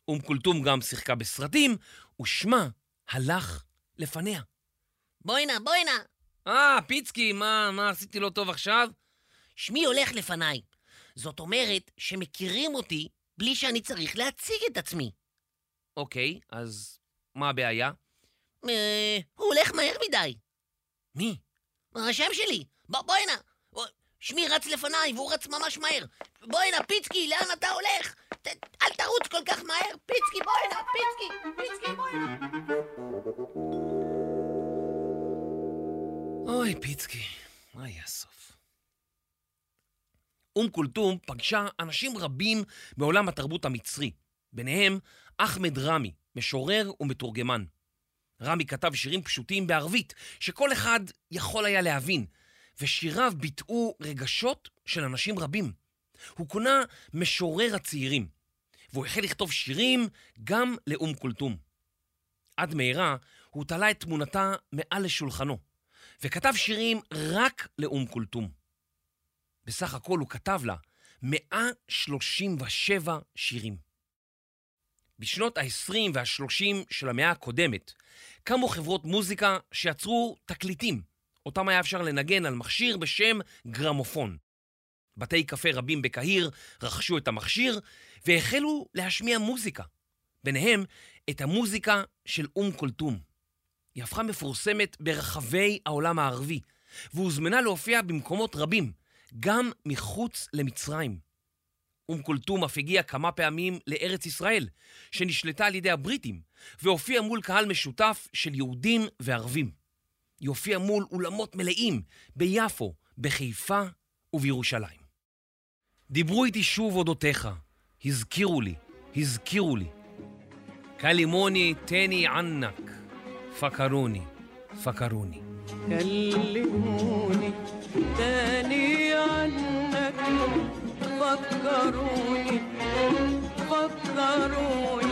אום 0.07 0.21
כולתום 0.21 0.61
גם 0.61 0.81
שיחקה 0.81 1.15
בסרטים, 1.15 1.77
ושמה 2.21 2.67
הלך 3.09 3.63
לפניה. 3.97 4.41
בואי 5.21 5.45
נא, 5.45 5.59
בואי 5.63 5.83
נא. 5.83 5.91
אה, 6.47 6.79
פיצקי, 6.87 7.33
מה, 7.33 7.71
מה 7.71 7.89
עשיתי 7.89 8.19
לא 8.19 8.29
טוב 8.29 8.49
עכשיו? 8.49 8.89
שמי 9.55 9.85
הולך 9.85 10.11
לפניי. 10.11 10.61
זאת 11.15 11.39
אומרת 11.39 11.91
שמכירים 11.97 12.75
אותי 12.75 13.07
בלי 13.37 13.55
שאני 13.55 13.81
צריך 13.81 14.15
להציג 14.15 14.61
את 14.71 14.77
עצמי. 14.77 15.11
אוקיי, 15.97 16.39
אז 16.49 16.99
מה 17.35 17.49
הבעיה? 17.49 17.91
אה, 18.69 19.17
הוא 19.35 19.47
הולך 19.47 19.71
מהר 19.73 19.95
מדי. 20.07 20.37
מי? 21.15 21.37
השם 21.95 22.29
שלי. 22.33 22.65
בואי 22.89 23.25
נא. 23.25 23.52
בוא- 24.23 24.27
שמי 24.27 24.47
רץ 24.47 24.65
לפניי 24.65 25.13
והוא 25.15 25.33
רץ 25.33 25.47
ממש 25.47 25.77
מהר. 25.77 26.05
בואי 26.41 26.71
נא, 26.71 26.81
פיצקי, 26.87 27.27
לאן 27.27 27.47
אתה 27.53 27.67
הולך? 27.69 28.15
ת, 28.41 28.47
אל 28.81 28.89
תרוץ 28.97 29.27
כל 29.31 29.43
כך 29.45 29.63
מהר. 29.63 29.95
פיצקי, 30.05 30.39
בואי 30.43 30.67
נא, 30.71 30.75
פיצקי, 30.93 31.27
פיצקי, 31.57 31.95
בואי 31.95 32.13
נא. 32.13 32.47
אוי, 36.51 36.75
פיצקי, 36.81 37.23
מה 37.73 37.89
יהיה 37.89 38.03
הסוף? 38.03 38.57
אום 40.55 40.69
כולתום 40.69 41.17
פגשה 41.27 41.67
אנשים 41.79 42.17
רבים 42.17 42.63
מעולם 42.97 43.27
התרבות 43.29 43.65
המצרי, 43.65 44.11
ביניהם 44.53 44.99
אחמד 45.37 45.77
רמי, 45.77 46.11
משורר 46.35 46.91
ומתורגמן. 46.99 47.63
רמי 48.41 48.65
כתב 48.65 48.93
שירים 48.93 49.23
פשוטים 49.23 49.67
בערבית, 49.67 50.13
שכל 50.39 50.73
אחד 50.73 50.99
יכול 51.31 51.65
היה 51.65 51.81
להבין, 51.81 52.25
ושיריו 52.81 53.33
ביטאו 53.37 53.95
רגשות 54.01 54.69
של 54.85 55.03
אנשים 55.03 55.39
רבים. 55.39 55.71
הוא 56.37 56.49
כונה 56.49 56.81
משורר 57.13 57.75
הצעירים, 57.75 58.27
והוא 58.93 59.05
החל 59.05 59.21
לכתוב 59.21 59.51
שירים 59.51 60.07
גם 60.43 60.75
לאום 60.87 61.13
כולתום. 61.13 61.57
עד 62.57 62.73
מהרה 62.73 63.15
הוא 63.49 63.65
תלה 63.65 63.91
את 63.91 63.99
תמונתה 63.99 64.53
מעל 64.71 65.03
לשולחנו, 65.05 65.57
וכתב 66.23 66.53
שירים 66.55 66.99
רק 67.11 67.67
לאום 67.79 68.05
כולתום. 68.05 68.51
בסך 69.65 69.93
הכל 69.93 70.19
הוא 70.19 70.29
כתב 70.29 70.61
לה 70.65 70.75
137 71.21 73.19
שירים. 73.35 73.77
בשנות 75.19 75.57
ה-20 75.57 75.93
וה-30 76.13 76.75
של 76.89 77.09
המאה 77.09 77.31
הקודמת 77.31 77.93
קמו 78.43 78.67
חברות 78.67 79.05
מוזיקה 79.05 79.57
שיצרו 79.71 80.37
תקליטים, 80.45 81.01
אותם 81.45 81.67
היה 81.69 81.79
אפשר 81.79 82.01
לנגן 82.01 82.45
על 82.45 82.55
מכשיר 82.55 82.97
בשם 82.97 83.39
גרמופון. 83.67 84.37
בתי 85.17 85.43
קפה 85.43 85.69
רבים 85.73 86.01
בקהיר 86.01 86.49
רכשו 86.83 87.17
את 87.17 87.27
המכשיר 87.27 87.79
והחלו 88.25 88.87
להשמיע 88.93 89.39
מוזיקה, 89.39 89.83
ביניהם 90.43 90.83
את 91.29 91.41
המוזיקה 91.41 92.03
של 92.25 92.47
אום 92.55 92.71
כולתום. 92.71 93.19
היא 93.95 94.03
הפכה 94.03 94.23
מפורסמת 94.23 94.97
ברחבי 94.99 95.79
העולם 95.85 96.19
הערבי, 96.19 96.59
והוזמנה 97.13 97.61
להופיע 97.61 98.01
במקומות 98.01 98.55
רבים, 98.55 98.91
גם 99.39 99.71
מחוץ 99.85 100.47
למצרים. 100.53 101.19
אום 102.09 102.21
כולתום 102.21 102.63
אף 102.63 102.77
הגיע 102.77 103.03
כמה 103.03 103.31
פעמים 103.31 103.79
לארץ 103.87 104.25
ישראל, 104.25 104.67
שנשלטה 105.11 105.65
על 105.65 105.75
ידי 105.75 105.91
הבריטים, 105.91 106.41
והופיע 106.81 107.21
מול 107.21 107.41
קהל 107.41 107.65
משותף 107.65 108.27
של 108.33 108.55
יהודים 108.55 109.01
וערבים. 109.19 109.82
היא 110.40 110.48
הופיעה 110.48 110.78
מול 110.78 111.06
אולמות 111.10 111.56
מלאים 111.56 112.02
ביפו, 112.36 112.94
בחיפה 113.18 113.82
ובירושלים. 114.32 115.00
דיברו 116.10 116.44
איתי 116.44 116.62
שוב 116.62 116.96
אודותיך, 116.96 117.48
הזכירו 118.04 118.60
לי, 118.60 118.74
הזכירו 119.16 119.76
לי. 119.76 119.88
כלימוני 121.00 121.74
תני 121.84 122.26
ענק, 122.26 122.80
פקרוני, 123.60 124.22
פקרוני. 124.84 125.40
كلموني 125.88 127.52
تاني 128.16 129.14
عنك 129.14 130.14
فكروني 131.20 132.60
فكروني 133.70 135.11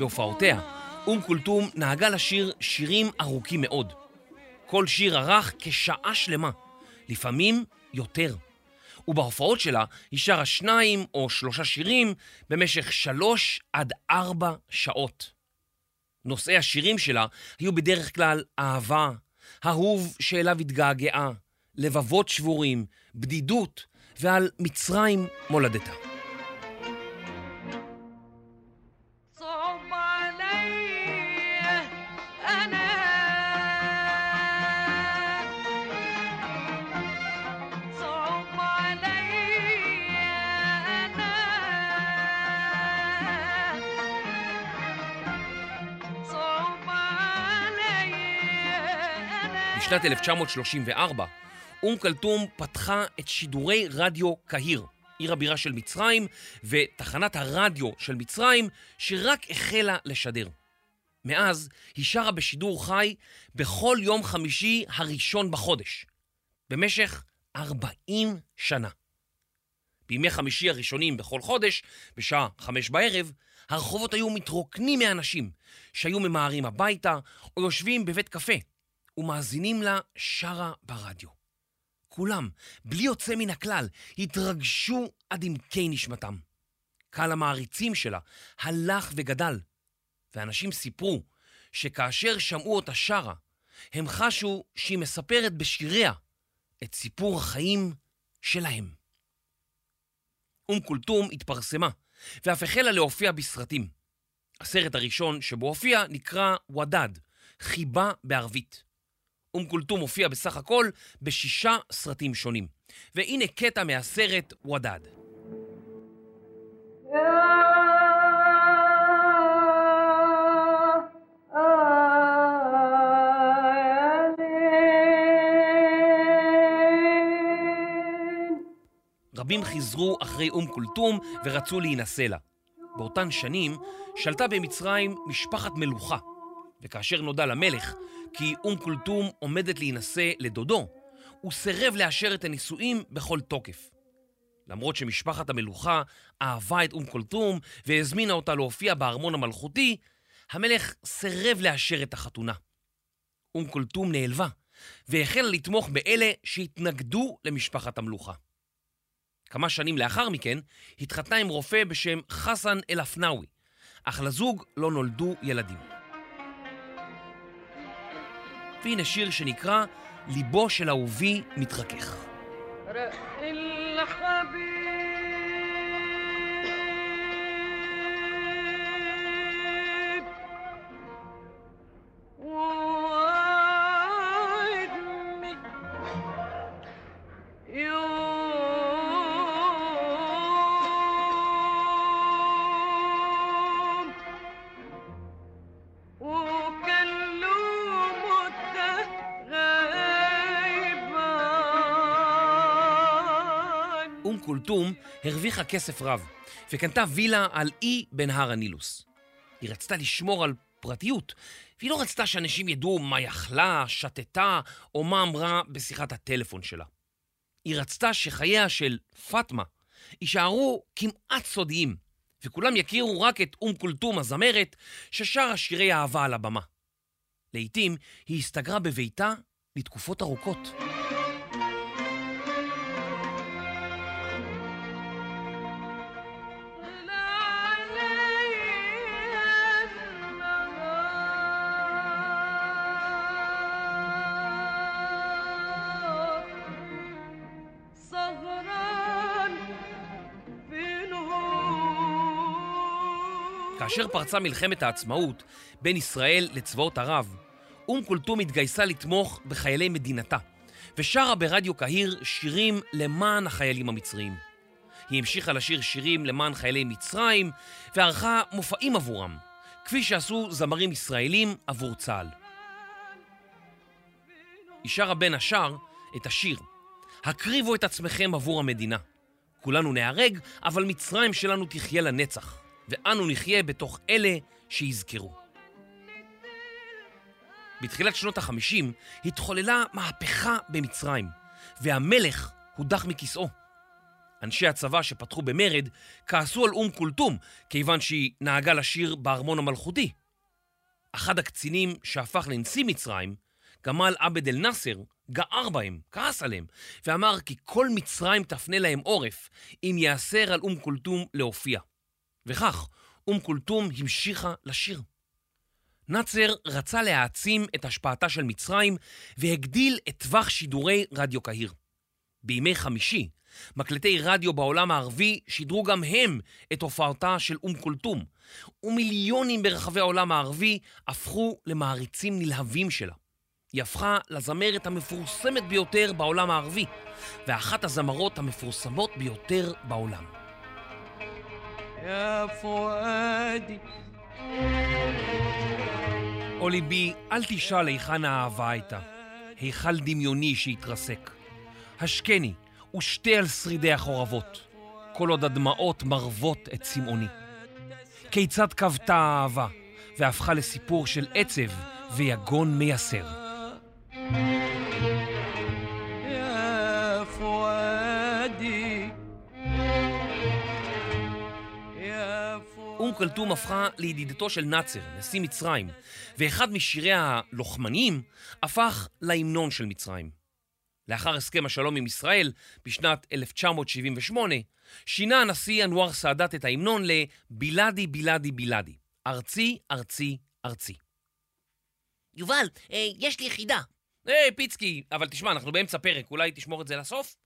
בהופעותיה, 0.00 0.60
אום 1.06 1.22
כולתום 1.22 1.70
נהגה 1.74 2.08
לשיר 2.08 2.52
שירים 2.60 3.10
ארוכים 3.20 3.60
מאוד. 3.60 3.92
כל 4.66 4.86
שיר 4.86 5.18
ארך 5.18 5.54
כשעה 5.58 6.14
שלמה, 6.14 6.50
לפעמים 7.08 7.64
יותר. 7.94 8.36
ובהופעות 9.08 9.60
שלה 9.60 9.84
היא 10.10 10.20
שרה 10.20 10.46
שניים 10.46 11.04
או 11.14 11.30
שלושה 11.30 11.64
שירים 11.64 12.14
במשך 12.50 12.92
שלוש 12.92 13.60
עד 13.72 13.92
ארבע 14.10 14.52
שעות. 14.68 15.32
נושאי 16.24 16.56
השירים 16.56 16.98
שלה 16.98 17.26
היו 17.58 17.74
בדרך 17.74 18.14
כלל 18.14 18.44
אהבה, 18.58 19.10
אהוב 19.66 20.16
שאליו 20.20 20.58
התגעגעה, 20.60 21.30
לבבות 21.74 22.28
שבורים, 22.28 22.86
בדידות 23.14 23.86
ועל 24.20 24.50
מצרים 24.58 25.26
מולדתה. 25.50 26.09
בשנת 49.90 50.04
1934, 50.04 51.26
אום 51.82 51.98
כלתום 51.98 52.46
פתחה 52.56 53.04
את 53.20 53.28
שידורי 53.28 53.88
רדיו 53.90 54.36
קהיר, 54.36 54.86
עיר 55.18 55.32
הבירה 55.32 55.56
של 55.56 55.72
מצרים, 55.72 56.26
ותחנת 56.64 57.36
הרדיו 57.36 57.90
של 57.98 58.14
מצרים, 58.14 58.68
שרק 58.98 59.50
החלה 59.50 59.96
לשדר. 60.04 60.48
מאז 61.24 61.68
היא 61.96 62.04
שרה 62.04 62.30
בשידור 62.30 62.86
חי 62.86 63.14
בכל 63.54 63.98
יום 64.00 64.22
חמישי 64.22 64.84
הראשון 64.88 65.50
בחודש, 65.50 66.06
במשך 66.70 67.24
40 67.56 68.36
שנה. 68.56 68.88
בימי 70.08 70.30
חמישי 70.30 70.70
הראשונים 70.70 71.16
בכל 71.16 71.40
חודש, 71.40 71.82
בשעה 72.16 72.48
חמש 72.58 72.90
בערב, 72.90 73.32
הרחובות 73.68 74.14
היו 74.14 74.30
מתרוקנים 74.30 74.98
מאנשים 74.98 75.50
שהיו 75.92 76.20
ממהרים 76.20 76.64
הביתה 76.64 77.18
או 77.56 77.62
יושבים 77.62 78.04
בבית 78.04 78.28
קפה 78.28 78.54
ומאזינים 79.16 79.82
לה 79.82 79.98
שרה 80.16 80.72
ברדיו. 80.82 81.28
כולם, 82.08 82.48
בלי 82.84 83.02
יוצא 83.02 83.34
מן 83.36 83.50
הכלל, 83.50 83.88
התרגשו 84.18 85.12
עד 85.30 85.44
עמקי 85.44 85.88
נשמתם. 85.88 86.36
קהל 87.10 87.32
המעריצים 87.32 87.94
שלה 87.94 88.18
הלך 88.60 89.12
וגדל, 89.16 89.60
ואנשים 90.34 90.72
סיפרו 90.72 91.22
שכאשר 91.72 92.38
שמעו 92.38 92.76
אותה 92.76 92.94
שרה, 92.94 93.34
הם 93.92 94.08
חשו 94.08 94.64
שהיא 94.74 94.98
מספרת 94.98 95.54
בשיריה 95.54 96.12
את 96.84 96.94
סיפור 96.94 97.38
החיים 97.38 97.94
שלהם. 98.42 98.94
אום 100.68 100.80
כולתום 100.80 101.28
התפרסמה, 101.32 101.88
ואף 102.44 102.62
החלה 102.62 102.92
להופיע 102.92 103.32
בסרטים. 103.32 103.88
הסרט 104.60 104.94
הראשון 104.94 105.42
שבו 105.42 105.68
הופיע 105.68 106.04
נקרא 106.08 106.56
ודד, 106.78 107.08
חיבה 107.60 108.12
בערבית. 108.24 108.89
אום 109.54 109.66
כולתום 109.66 110.00
הופיע 110.00 110.28
בסך 110.28 110.56
הכל 110.56 110.90
בשישה 111.22 111.76
סרטים 111.92 112.34
שונים. 112.34 112.66
והנה 113.14 113.46
קטע 113.46 113.84
מהסרט 113.84 114.54
ודד. 114.66 115.00
רבים 129.36 129.64
חיזרו 129.64 130.16
אחרי 130.22 130.50
אום 130.50 130.66
כולתום 130.66 131.18
ורצו 131.44 131.80
להינשא 131.80 132.22
לה. 132.22 132.36
באותן 132.96 133.30
שנים 133.30 133.76
שלטה 134.16 134.48
במצרים 134.48 135.14
משפחת 135.26 135.72
מלוכה, 135.76 136.18
וכאשר 136.82 137.20
נודע 137.20 137.46
למלך 137.46 137.94
כי 138.32 138.54
אום 138.64 138.76
כולתום 138.76 139.30
עומדת 139.38 139.78
להינשא 139.78 140.32
לדודו, 140.38 140.88
הוא 141.40 141.52
סירב 141.52 141.94
לאשר 141.96 142.34
את 142.34 142.44
הנישואים 142.44 143.02
בכל 143.10 143.40
תוקף. 143.40 143.90
למרות 144.68 144.96
שמשפחת 144.96 145.50
המלוכה 145.50 146.02
אהבה 146.42 146.84
את 146.84 146.92
אום 146.92 147.06
כולתום 147.06 147.58
והזמינה 147.86 148.32
אותה 148.32 148.54
להופיע 148.54 148.94
בארמון 148.94 149.34
המלכותי, 149.34 149.96
המלך 150.50 150.94
סירב 151.04 151.60
לאשר 151.60 152.02
את 152.02 152.14
החתונה. 152.14 152.52
אום 153.54 153.68
כולתום 153.68 154.12
נעלבה, 154.12 154.48
והחלה 155.08 155.48
לתמוך 155.48 155.88
באלה 155.88 156.30
שהתנגדו 156.44 157.38
למשפחת 157.44 157.98
המלוכה. 157.98 158.32
כמה 159.50 159.68
שנים 159.68 159.98
לאחר 159.98 160.28
מכן 160.28 160.58
התחתנה 161.00 161.36
עם 161.36 161.48
רופא 161.48 161.84
בשם 161.84 162.20
חסן 162.30 162.78
אל-אפנאווי, 162.90 163.46
אך 164.04 164.20
לזוג 164.20 164.64
לא 164.76 164.90
נולדו 164.90 165.34
ילדים. 165.42 165.99
והנה 168.84 169.04
שיר 169.04 169.30
שנקרא 169.30 169.84
ליבו 170.28 170.70
של 170.70 170.88
אהובי 170.90 171.42
מתרכך. 171.56 172.16
כולתום 204.40 204.92
הרוויחה 205.24 205.64
כסף 205.64 206.02
רב, 206.02 206.26
וקנתה 206.72 207.04
וילה 207.08 207.46
על 207.52 207.70
אי 207.82 208.04
בנהר 208.12 208.50
הנילוס. 208.50 209.04
היא 209.60 209.70
רצתה 209.70 209.96
לשמור 209.96 210.44
על 210.44 210.54
פרטיות, 210.80 211.34
והיא 211.80 211.90
לא 211.90 212.00
רצתה 212.00 212.26
שאנשים 212.26 212.68
ידעו 212.68 212.98
מה 212.98 213.16
היא 213.16 213.28
אכלה, 213.28 213.84
שתתה, 213.88 214.60
או 214.94 215.04
מה 215.04 215.22
אמרה 215.22 215.62
בשיחת 215.68 216.12
הטלפון 216.12 216.62
שלה. 216.62 216.84
היא 217.64 217.76
רצתה 217.76 218.14
שחייה 218.14 218.68
של 218.68 218.98
פאטמה 219.30 219.62
יישארו 220.20 220.82
כמעט 220.96 221.44
סודיים, 221.44 221.96
וכולם 222.44 222.76
יכירו 222.76 223.20
רק 223.20 223.40
את 223.40 223.56
אום 223.62 223.76
כולתום 223.76 224.18
הזמרת, 224.18 224.76
ששרה 225.10 225.56
שירי 225.56 225.92
אהבה 225.92 226.24
על 226.24 226.34
הבמה. 226.34 226.60
לעתים 227.54 227.96
היא 228.26 228.38
הסתגרה 228.38 228.78
בביתה 228.78 229.32
לתקופות 229.76 230.22
ארוכות. 230.22 230.58
כאשר 253.90 254.08
פרצה 254.08 254.38
מלחמת 254.38 254.82
העצמאות 254.82 255.42
בין 255.82 255.96
ישראל 255.96 256.48
לצבאות 256.52 256.98
ערב, 256.98 257.36
אום 257.88 258.04
כולתום 258.04 258.40
התגייסה 258.40 258.84
לתמוך 258.84 259.40
בחיילי 259.46 259.88
מדינתה, 259.88 260.36
ושרה 260.98 261.34
ברדיו 261.34 261.74
קהיר 261.74 262.18
שירים 262.22 262.80
למען 262.92 263.46
החיילים 263.46 263.88
המצריים. 263.88 264.34
היא 265.08 265.18
המשיכה 265.18 265.52
לשיר 265.52 265.80
שירים 265.80 266.26
למען 266.26 266.54
חיילי 266.54 266.84
מצרים, 266.84 267.50
וערכה 267.96 268.42
מופעים 268.52 268.96
עבורם, 268.96 269.36
כפי 269.84 270.02
שעשו 270.02 270.50
זמרים 270.50 270.92
ישראלים 270.92 271.54
עבור 271.66 271.94
צה"ל. 271.94 272.26
היא 274.82 274.90
שרה 274.90 275.14
בין 275.14 275.34
השאר 275.34 275.76
את 276.16 276.26
השיר 276.26 276.58
הקריבו 277.24 277.74
את 277.74 277.84
עצמכם 277.84 278.34
עבור 278.34 278.60
המדינה. 278.60 278.96
כולנו 279.60 279.92
נהרג, 279.92 280.38
אבל 280.64 280.84
מצרים 280.84 281.32
שלנו 281.32 281.66
תחיה 281.66 282.02
לנצח, 282.02 282.60
ואנו 282.90 283.26
נחיה 283.26 283.62
בתוך 283.62 284.00
אלה 284.10 284.36
שיזכרו. 284.68 285.34
בתחילת 287.82 288.16
שנות 288.16 288.38
ה-50 288.38 288.84
התחוללה 289.24 289.82
מהפכה 289.92 290.56
במצרים, 290.68 291.26
והמלך 291.80 292.50
הודח 292.76 293.04
מכיסאו. 293.04 293.48
אנשי 294.42 294.66
הצבא 294.66 295.02
שפתחו 295.02 295.42
במרד 295.42 295.88
כעסו 296.26 296.64
על 296.64 296.70
אום 296.70 296.90
כולתום, 296.90 297.36
כיוון 297.70 298.00
שהיא 298.00 298.30
נהגה 298.40 298.72
לשיר 298.72 299.14
בארמון 299.14 299.58
המלכותי. 299.58 300.12
אחד 301.12 301.38
הקצינים 301.38 301.94
שהפך 302.02 302.48
לנשיא 302.50 302.84
מצרים, 302.84 303.34
גמל 303.86 304.14
עבד 304.18 304.48
אל 304.48 304.56
נאסר, 304.56 304.94
גער 305.30 305.68
בהם, 305.72 306.00
כעס 306.12 306.42
עליהם, 306.42 306.66
ואמר 307.06 307.40
כי 307.40 307.56
כל 307.64 307.88
מצרים 307.94 308.44
תפנה 308.44 308.78
להם 308.78 308.98
עורף 308.98 309.50
אם 309.84 309.96
ייאסר 309.98 310.52
על 310.52 310.60
אום 310.60 310.80
כולתום 310.80 311.24
להופיע. 311.34 311.80
וכך, 312.50 312.88
אום 313.28 313.40
כולתום 313.40 313.88
המשיכה 313.98 314.54
לשיר. 314.64 315.02
נאצר 316.08 316.54
רצה 316.66 317.02
להעצים 317.02 317.66
את 317.74 317.84
השפעתה 317.84 318.28
של 318.28 318.42
מצרים 318.42 318.96
והגדיל 319.38 319.98
את 320.08 320.14
טווח 320.18 320.48
שידורי 320.48 321.04
רדיו 321.12 321.40
קהיר. 321.40 321.72
בימי 322.42 322.74
חמישי, 322.74 323.28
מקלטי 323.76 324.18
רדיו 324.18 324.52
בעולם 324.52 324.90
הערבי 324.90 325.40
שידרו 325.48 325.82
גם 325.82 326.04
הם 326.04 326.40
את 326.72 326.82
הופעתה 326.82 327.38
של 327.38 327.56
אום 327.62 327.74
כולתום, 327.80 328.24
ומיליונים 328.84 329.62
ברחבי 329.62 330.00
העולם 330.00 330.32
הערבי 330.32 330.78
הפכו 331.08 331.58
למעריצים 331.66 332.38
נלהבים 332.38 332.90
שלה. 332.90 333.14
היא 333.72 333.82
הפכה 333.82 334.18
לזמרת 334.30 334.86
המפורסמת 334.86 335.68
ביותר 335.68 336.12
בעולם 336.16 336.50
הערבי, 336.50 336.84
ואחת 337.46 337.84
הזמרות 337.84 338.38
המפורסמות 338.38 339.10
ביותר 339.16 339.72
בעולם. 339.88 340.24
يا 342.04 342.46
فؤادي 342.46 343.78
או 346.60 346.68
ליבי, 346.68 347.14
אל 347.32 347.44
תשאל 347.44 347.86
היכן 347.86 348.24
האהבה 348.24 348.70
הייתה, 348.70 348.98
היכל 349.60 349.96
דמיוני 350.00 350.54
שהתרסק. 350.54 351.30
השקני 352.00 352.52
ושתה 352.96 353.30
על 353.30 353.46
שרידי 353.46 353.92
החורבות, 353.92 354.60
כל 355.12 355.28
עוד 355.28 355.44
הדמעות 355.44 356.02
מרוות 356.02 356.68
את 356.74 356.82
צמאוני. 356.82 357.26
כיצד 358.30 358.72
כבתה 358.72 359.16
האהבה, 359.16 359.66
והפכה 360.18 360.54
לסיפור 360.54 361.06
של 361.06 361.26
עצב 361.34 361.70
ויגון 362.10 362.78
מייסר. 362.78 363.24
אום 373.00 373.14
כולתום 373.14 373.52
הפכה 373.52 373.88
לידידתו 373.98 374.50
של 374.50 374.60
נאצר, 374.60 375.00
נשיא 375.18 375.40
מצרים, 375.40 375.90
ואחד 376.38 376.72
משירי 376.72 377.12
הלוחמניים 377.12 378.22
הפך 378.62 379.08
להמנון 379.20 379.70
של 379.70 379.86
מצרים. 379.86 380.30
לאחר 381.08 381.34
הסכם 381.34 381.66
השלום 381.66 381.96
עם 381.96 382.06
ישראל 382.06 382.52
בשנת 382.84 383.26
1978, 383.32 384.54
שינה 385.06 385.40
הנשיא 385.40 385.84
אנואר 385.84 386.12
סאדאת 386.12 386.54
את 386.54 386.64
ההמנון 386.64 387.02
לבילאדי 387.04 388.06
בילאדי 388.06 388.52
בילאדי, 388.52 388.96
ארצי, 389.26 389.78
ארצי, 389.90 390.38
ארצי. 390.64 390.94
יובל, 392.34 392.66
אה, 392.92 393.08
יש 393.18 393.40
לי 393.40 393.50
חידה. 393.50 393.80
היי, 394.26 394.52
פיצקי, 394.52 395.02
אבל 395.12 395.28
תשמע, 395.28 395.52
אנחנו 395.52 395.72
באמצע 395.72 395.98
פרק, 395.98 396.30
אולי 396.30 396.52
תשמור 396.52 396.82
את 396.82 396.88
זה 396.88 396.96
לסוף? 396.96 397.36